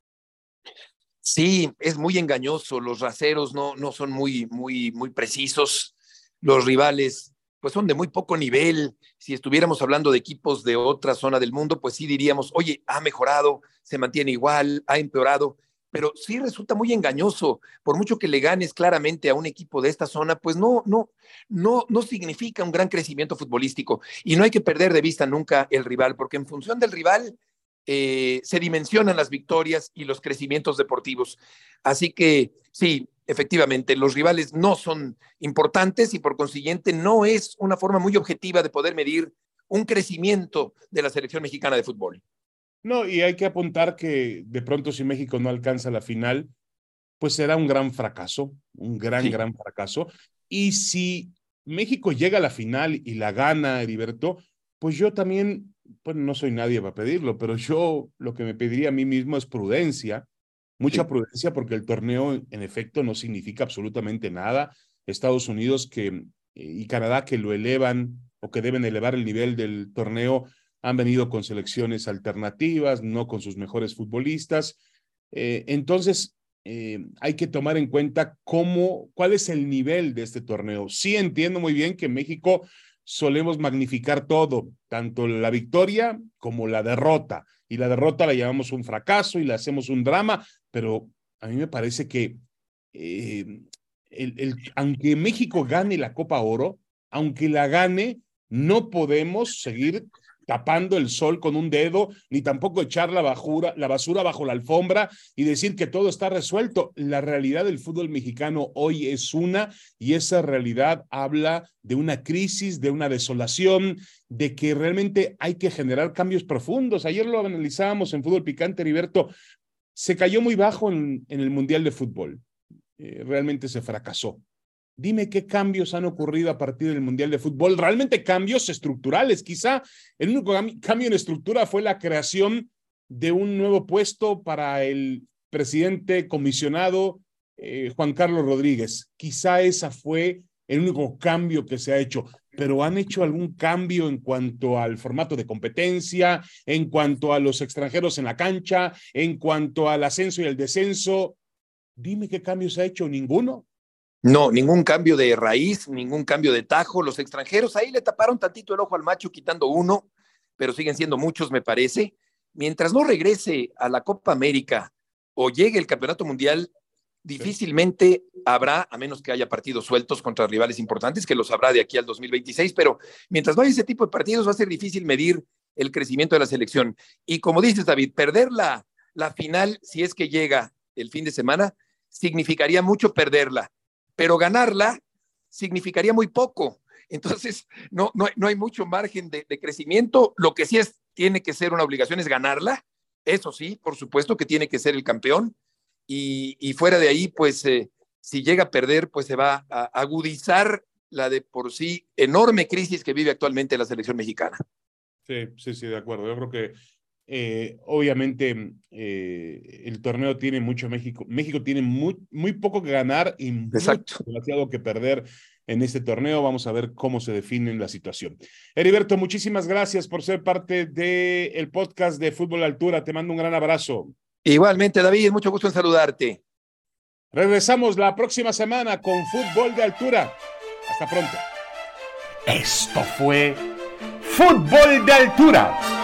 Sí, 1.21 1.71
es 1.79 1.97
muy 1.97 2.19
engañoso, 2.19 2.81
los 2.81 3.01
raceros 3.01 3.55
no, 3.55 3.77
no 3.77 3.93
son 3.93 4.11
muy, 4.11 4.47
muy, 4.47 4.93
muy 4.93 5.11
precisos, 5.11 5.97
los 6.41 6.65
rivales 6.65 7.35
pues 7.65 7.73
son 7.73 7.87
de 7.87 7.95
muy 7.95 8.09
poco 8.09 8.37
nivel. 8.37 8.95
Si 9.17 9.33
estuviéramos 9.33 9.81
hablando 9.81 10.11
de 10.11 10.19
equipos 10.19 10.65
de 10.65 10.77
otra 10.77 11.15
zona 11.15 11.41
del 11.41 11.51
mundo, 11.51 11.81
pues 11.81 11.95
sí 11.95 12.07
diríamos, 12.07 12.51
oye, 12.53 12.83
ha 12.87 13.01
mejorado, 13.01 13.63
se 13.83 13.97
mantiene 13.97 14.33
igual, 14.33 14.85
ha 14.87 14.99
empeorado, 14.99 15.57
pero 15.95 16.13
sí 16.17 16.41
resulta 16.41 16.75
muy 16.75 16.93
engañoso. 16.93 17.61
Por 17.85 17.97
mucho 17.97 18.19
que 18.19 18.27
le 18.27 18.41
ganes 18.41 18.75
claramente 18.75 19.31
a 19.31 19.35
un 19.35 19.47
equipo 19.47 19.81
de 19.81 19.91
esta 19.91 20.09
zona, 20.09 20.35
pues 20.35 20.57
no, 20.57 20.83
no, 20.87 21.09
no, 21.49 21.87
no 21.89 22.03
significa 22.03 22.65
un 22.65 22.73
gran 22.73 22.89
crecimiento 22.89 23.37
futbolístico. 23.37 24.01
Y 24.25 24.35
no 24.35 24.43
hay 24.43 24.51
que 24.51 24.61
perder 24.61 24.93
de 24.93 25.01
vista 25.01 25.25
nunca 25.25 25.69
el 25.71 25.85
rival, 25.85 26.17
porque 26.17 26.37
en 26.37 26.49
función 26.49 26.81
del 26.81 26.91
rival 26.91 27.39
eh, 27.87 28.41
se 28.43 28.59
dimensionan 28.59 29.17
las 29.17 29.31
victorias 29.31 29.93
y 29.95 30.03
los 30.03 30.21
crecimientos 30.21 30.77
deportivos. 30.77 31.39
Así 31.85 32.11
que 32.11 32.51
sí, 32.73 33.09
efectivamente, 33.29 33.95
los 33.95 34.15
rivales 34.15 34.53
no 34.53 34.75
son 34.75 35.17
importantes 35.39 36.13
y 36.13 36.19
por 36.19 36.37
consiguiente 36.37 36.93
no 36.93 37.25
es 37.25 37.55
una 37.61 37.77
forma 37.77 38.01
muy 38.01 38.17
objetiva 38.17 38.65
de 38.65 38.71
poder 38.71 38.97
medir 38.97 39.33
un 39.69 39.85
crecimiento 39.85 40.75
de 40.91 41.03
la 41.03 41.11
selección 41.11 41.45
mexicana 41.45 41.77
de 41.77 41.85
fútbol. 41.85 42.21
No, 42.85 43.09
y 43.09 43.23
hay 43.23 43.35
que 43.35 43.47
apuntar 43.47 43.97
que 43.97 44.45
de 44.47 44.63
pronto 44.63 44.93
si 44.93 45.05
México 45.05 45.41
no 45.41 45.49
alcanza 45.49 45.91
la 45.91 46.03
final, 46.03 46.49
pues 47.19 47.33
será 47.33 47.57
un 47.57 47.67
gran 47.67 47.95
fracaso, 47.95 48.55
un 48.77 48.99
gran, 48.99 49.31
gran 49.31 49.55
fracaso. 49.55 50.07
Y 50.51 50.73
si 50.73 51.33
México 51.65 52.13
llega 52.13 52.37
a 52.37 52.43
la 52.43 52.51
final 52.51 53.01
y 53.03 53.15
la 53.15 53.33
gana, 53.33 53.81
Heriberto, 53.81 54.37
pues 54.79 54.99
yo 54.99 55.15
también, 55.15 55.75
bueno, 56.05 56.21
no 56.21 56.35
soy 56.35 56.51
nadie 56.51 56.83
para 56.83 56.95
pedirlo, 56.95 57.39
pero 57.39 57.57
yo 57.57 58.11
lo 58.19 58.35
que 58.35 58.45
me 58.45 58.55
pediría 58.55 58.91
a 58.91 58.93
mí 58.93 59.07
mismo 59.07 59.39
es 59.39 59.47
prudencia, 59.47 60.27
mucha 60.79 61.07
prudencia, 61.07 61.55
porque 61.55 61.75
el 61.75 61.87
torneo 61.87 62.35
en 62.35 62.63
efecto 62.63 63.03
no 63.03 63.15
significa 63.15 63.65
absolutamente 63.65 64.31
nada. 64.31 64.77
Estados 65.07 65.49
Unidos 65.49 65.89
que, 65.89 66.25
y 66.53 66.87
Canadá 66.87 67.25
que 67.25 67.39
lo 67.39 67.55
elevan 67.55 68.19
o 68.41 68.51
que 68.51 68.61
deben 68.61 68.85
elevar 68.85 69.15
el 69.15 69.25
nivel 69.25 69.57
del 69.57 69.91
torneo 69.95 70.45
han 70.85 70.99
venido 70.99 71.31
con 71.31 71.43
selecciones 71.43 72.09
alternativas, 72.09 73.03
no 73.03 73.27
con 73.27 73.41
sus 73.41 73.57
mejores 73.57 73.95
futbolistas. 73.95 74.79
Eh, 75.33 75.65
entonces, 75.67 76.37
eh, 76.65 76.99
hay 77.23 77.35
que 77.35 77.47
tomar 77.47 77.79
en 77.79 77.87
cuenta 77.87 78.37
cómo, 78.45 79.09
cuál 79.15 79.33
es 79.33 79.49
el 79.49 79.71
nivel 79.71 80.15
de 80.15 80.25
este 80.25 80.43
torneo. 80.43 80.91
Sí 80.91 81.17
entiendo 81.17 81.59
muy 81.59 81.73
bien 81.73 81.97
que 81.97 82.05
en 82.05 82.13
México 82.13 82.69
solemos 83.03 83.59
magnificar 83.59 84.27
todo, 84.27 84.69
tanto 84.89 85.27
la 85.27 85.49
victoria 85.49 86.21
como 86.37 86.69
la 86.69 86.83
derrota. 86.83 87.47
Y 87.67 87.79
la 87.79 87.89
derrota 87.89 88.27
la 88.27 88.35
llamamos 88.35 88.71
un 88.71 88.85
fracaso 88.85 89.39
y 89.39 89.45
la 89.45 89.55
hacemos 89.55 89.89
un 89.89 90.05
drama, 90.05 90.47
pero 90.71 91.09
a 91.41 91.49
mí 91.49 91.57
me 91.57 91.67
parece 91.67 92.09
que 92.09 92.37
eh, 92.93 93.63
el, 94.11 94.57
aunque 94.77 95.17
México 95.17 95.65
gane 95.65 95.97
la 95.97 96.13
Copa 96.13 96.41
Oro, 96.41 96.79
aunque 97.11 97.49
la 97.49 97.69
gane, 97.69 98.21
no 98.51 98.91
podemos 98.91 99.63
seguir 99.63 100.09
tapando 100.47 100.97
el 100.97 101.09
sol 101.09 101.41
con 101.41 101.57
un 101.57 101.71
dedo, 101.71 102.11
ni 102.31 102.43
tampoco 102.43 102.83
echar 102.83 103.11
la, 103.13 103.23
la 103.77 103.89
basura 103.89 104.23
bajo 104.23 104.45
la 104.45 104.53
alfombra 104.53 105.11
y 105.37 105.45
decir 105.45 105.77
que 105.77 105.87
todo 105.87 106.09
está 106.09 106.29
resuelto. 106.29 106.93
La 106.97 107.21
realidad 107.21 107.65
del 107.65 107.79
fútbol 107.79 108.09
mexicano 108.09 108.71
hoy 108.75 109.09
es 109.09 109.35
una 109.35 109.71
y 109.99 110.15
esa 110.15 110.43
realidad 110.43 111.05
habla 111.11 111.71
de 111.83 111.95
una 111.95 112.23
crisis, 112.23 112.81
de 112.81 112.91
una 112.91 113.09
desolación, 113.09 113.99
de 114.29 114.55
que 114.55 114.75
realmente 114.75 115.37
hay 115.39 115.55
que 115.57 115.71
generar 115.71 116.13
cambios 116.13 116.45
profundos. 116.45 117.05
Ayer 117.05 117.27
lo 117.27 117.41
analizábamos 117.41 118.15
en 118.15 118.23
Fútbol 118.23 118.45
Picante, 118.45 118.83
Heriberto, 118.83 119.29
se 119.95 120.17
cayó 120.17 120.41
muy 120.41 120.57
bajo 120.57 120.91
en, 120.91 121.25
el 121.29 121.51
Mundial 121.51 121.85
de 121.85 121.93
Fútbol. 121.93 122.41
Eh, 122.99 123.23
realmente 123.25 123.69
se 123.69 123.81
fracasó. 123.81 124.41
Dime 124.97 125.29
qué 125.29 125.45
cambios 125.47 125.93
han 125.95 126.05
ocurrido 126.05 126.51
a 126.51 126.59
partir 126.59 126.89
del 126.89 127.01
Mundial 127.01 127.31
de 127.31 127.41
Fútbol, 127.41 127.77
realmente 127.77 128.23
cambios 128.23 128.69
estructurales. 128.69 129.43
Quizá 129.43 129.83
el 130.19 130.31
único 130.31 130.55
cambio 130.81 131.09
en 131.09 131.15
estructura 131.15 131.67
fue 131.67 131.83
la 131.83 131.99
creación 131.99 132.71
de 133.09 133.33
un 133.33 133.59
nuevo 133.59 133.87
puesto 133.87 134.43
para 134.43 134.85
el 134.85 135.25
presidente 135.51 136.29
comisionado 136.29 137.21
eh, 137.57 137.93
Juan 137.95 138.13
Carlos 138.13 138.45
Rodríguez. 138.45 139.11
Quizá 139.17 139.63
esa 139.63 139.91
fue 139.91 140.43
el 140.69 140.81
único 140.81 141.19
cambio 141.19 141.67
que 141.67 141.79
se 141.79 141.93
ha 141.93 141.99
hecho, 141.99 142.25
pero 142.51 142.83
¿han 142.83 142.97
hecho 142.97 143.23
algún 143.23 143.55
cambio 143.55 144.09
en 144.09 144.19
cuanto 144.19 144.79
al 144.79 144.97
formato 144.97 145.37
de 145.37 145.47
competencia, 145.47 146.43
en 146.67 146.89
cuanto 146.89 147.33
a 147.33 147.41
los 147.41 147.61
extranjeros 147.61 148.19
en 148.19 148.25
la 148.25 148.37
cancha, 148.37 148.93
en 149.13 149.39
cuanto 149.39 149.91
al 149.91 150.05
ascenso 150.05 150.41
y 150.41 150.47
el 150.47 150.57
descenso? 150.57 151.37
Dime 151.97 152.29
qué 152.29 152.41
cambios 152.43 152.79
ha 152.79 152.85
hecho, 152.85 153.09
ninguno. 153.09 153.67
No, 154.25 154.51
ningún 154.51 154.85
cambio 154.85 155.19
de 155.19 155.37
raíz, 155.37 155.87
ningún 155.87 156.25
cambio 156.25 156.51
de 156.51 156.63
tajo. 156.63 157.03
Los 157.03 157.19
extranjeros 157.19 157.77
ahí 157.77 157.91
le 157.91 158.01
taparon 158.01 158.39
tantito 158.39 158.73
el 158.73 158.81
ojo 158.81 158.97
al 158.97 159.03
macho 159.03 159.31
quitando 159.31 159.67
uno, 159.67 160.09
pero 160.57 160.73
siguen 160.73 160.97
siendo 160.97 161.19
muchos, 161.19 161.51
me 161.51 161.61
parece. 161.61 162.17
Mientras 162.55 162.95
no 162.95 163.05
regrese 163.05 163.75
a 163.77 163.91
la 163.91 164.01
Copa 164.01 164.33
América 164.33 164.95
o 165.35 165.51
llegue 165.51 165.79
el 165.79 165.87
Campeonato 165.87 166.25
Mundial, 166.25 166.73
difícilmente 167.23 168.25
habrá, 168.47 168.89
a 168.91 168.97
menos 168.97 169.21
que 169.21 169.31
haya 169.31 169.47
partidos 169.47 169.85
sueltos 169.85 170.23
contra 170.23 170.47
rivales 170.47 170.79
importantes, 170.79 171.27
que 171.27 171.35
los 171.35 171.51
habrá 171.51 171.75
de 171.75 171.83
aquí 171.83 171.99
al 171.99 172.07
2026, 172.07 172.73
pero 172.73 172.99
mientras 173.29 173.55
no 173.55 173.63
haya 173.63 173.73
ese 173.73 173.85
tipo 173.85 174.07
de 174.07 174.11
partidos 174.11 174.47
va 174.47 174.53
a 174.53 174.55
ser 174.55 174.69
difícil 174.69 175.05
medir 175.05 175.45
el 175.77 175.91
crecimiento 175.91 176.35
de 176.35 176.41
la 176.41 176.47
selección. 176.47 176.97
Y 177.27 177.41
como 177.41 177.61
dices, 177.61 177.85
David, 177.85 178.15
perder 178.15 178.51
la, 178.51 178.87
la 179.13 179.35
final, 179.35 179.79
si 179.83 180.03
es 180.03 180.15
que 180.15 180.31
llega 180.31 180.73
el 180.95 181.11
fin 181.11 181.27
de 181.27 181.31
semana, 181.31 181.75
significaría 182.09 182.81
mucho 182.81 183.13
perderla, 183.13 183.71
pero 184.17 184.39
ganarla 184.39 184.99
significaría 185.49 186.13
muy 186.13 186.29
poco. 186.29 186.81
Entonces, 187.09 187.69
no, 187.91 188.11
no, 188.15 188.27
no 188.37 188.49
hay 188.49 188.57
mucho 188.57 188.87
margen 188.87 189.31
de, 189.31 189.45
crecimiento. 189.61 190.35
Lo 190.37 190.55
que 190.55 190.67
sí 190.67 190.79
es, 190.79 190.99
tiene 191.15 191.43
que 191.43 191.53
ser 191.53 191.73
una 191.73 191.85
obligación 191.85 192.19
es 192.21 192.29
ganarla. 192.29 192.85
Eso 193.25 193.53
sí, 193.53 193.79
por 193.83 193.97
supuesto 193.97 194.37
que 194.37 194.47
tiene 194.47 194.69
que 194.69 194.79
ser 194.79 194.95
el 194.95 195.05
campeón 195.05 195.57
y, 196.07 196.75
fuera 196.77 196.99
de 196.99 197.09
ahí, 197.09 197.29
pues 197.29 197.65
eh, 197.65 197.91
si 198.21 198.43
llega 198.43 198.65
a 198.65 198.71
perder, 198.71 199.11
pues 199.11 199.27
se 199.27 199.37
va 199.37 199.65
a 199.71 199.85
agudizar 199.85 200.85
la 201.09 201.31
de 201.31 201.41
por 201.41 201.73
sí 201.73 202.07
enorme 202.17 202.69
crisis 202.69 203.05
que 203.05 203.15
vive 203.15 203.31
actualmente 203.31 203.79
la 203.79 203.85
selección 203.85 204.17
mexicana. 204.17 204.59
Sí, 205.27 205.49
sí, 205.57 205.73
sí, 205.75 205.87
de 205.87 205.97
acuerdo. 205.97 206.27
Yo 206.27 206.37
creo 206.37 206.51
que 206.51 206.75
eh, 207.27 207.79
obviamente 207.87 208.73
eh, 208.91 209.83
el 209.85 210.03
torneo 210.03 210.37
tiene 210.37 210.61
mucho 210.61 210.89
México. 210.89 211.25
México 211.29 211.63
tiene 211.63 211.83
muy, 211.83 212.17
muy 212.31 212.53
poco 212.53 212.83
que 212.83 212.91
ganar 212.91 213.35
y 213.39 213.51
demasiado 213.51 214.69
que 214.69 214.79
perder 214.79 215.25
en 215.67 215.83
este 215.83 216.01
torneo. 216.01 216.43
Vamos 216.43 216.67
a 216.67 216.73
ver 216.73 216.93
cómo 216.95 217.21
se 217.21 217.33
define 217.33 217.75
la 217.75 217.89
situación. 217.89 218.37
Heriberto, 218.75 219.17
muchísimas 219.17 219.67
gracias 219.67 220.07
por 220.07 220.23
ser 220.23 220.43
parte 220.43 220.87
del 220.87 221.71
podcast 221.71 222.21
de 222.21 222.33
Fútbol 222.33 222.63
Altura. 222.63 223.05
Te 223.05 223.13
mando 223.13 223.33
un 223.33 223.39
gran 223.39 223.55
abrazo. 223.55 224.11
Igualmente, 224.43 225.03
David, 225.03 225.31
mucho 225.31 225.51
gusto 225.51 225.69
en 225.69 225.73
saludarte. 225.73 226.43
Regresamos 227.33 227.97
la 227.97 228.15
próxima 228.15 228.53
semana 228.53 229.01
con 229.01 229.25
Fútbol 229.27 229.75
de 229.75 229.83
Altura. 229.83 230.33
Hasta 230.91 231.09
pronto. 231.09 231.37
Esto 232.47 233.01
fue 233.17 233.57
Fútbol 234.21 235.07
de 235.07 235.13
Altura. 235.13 236.04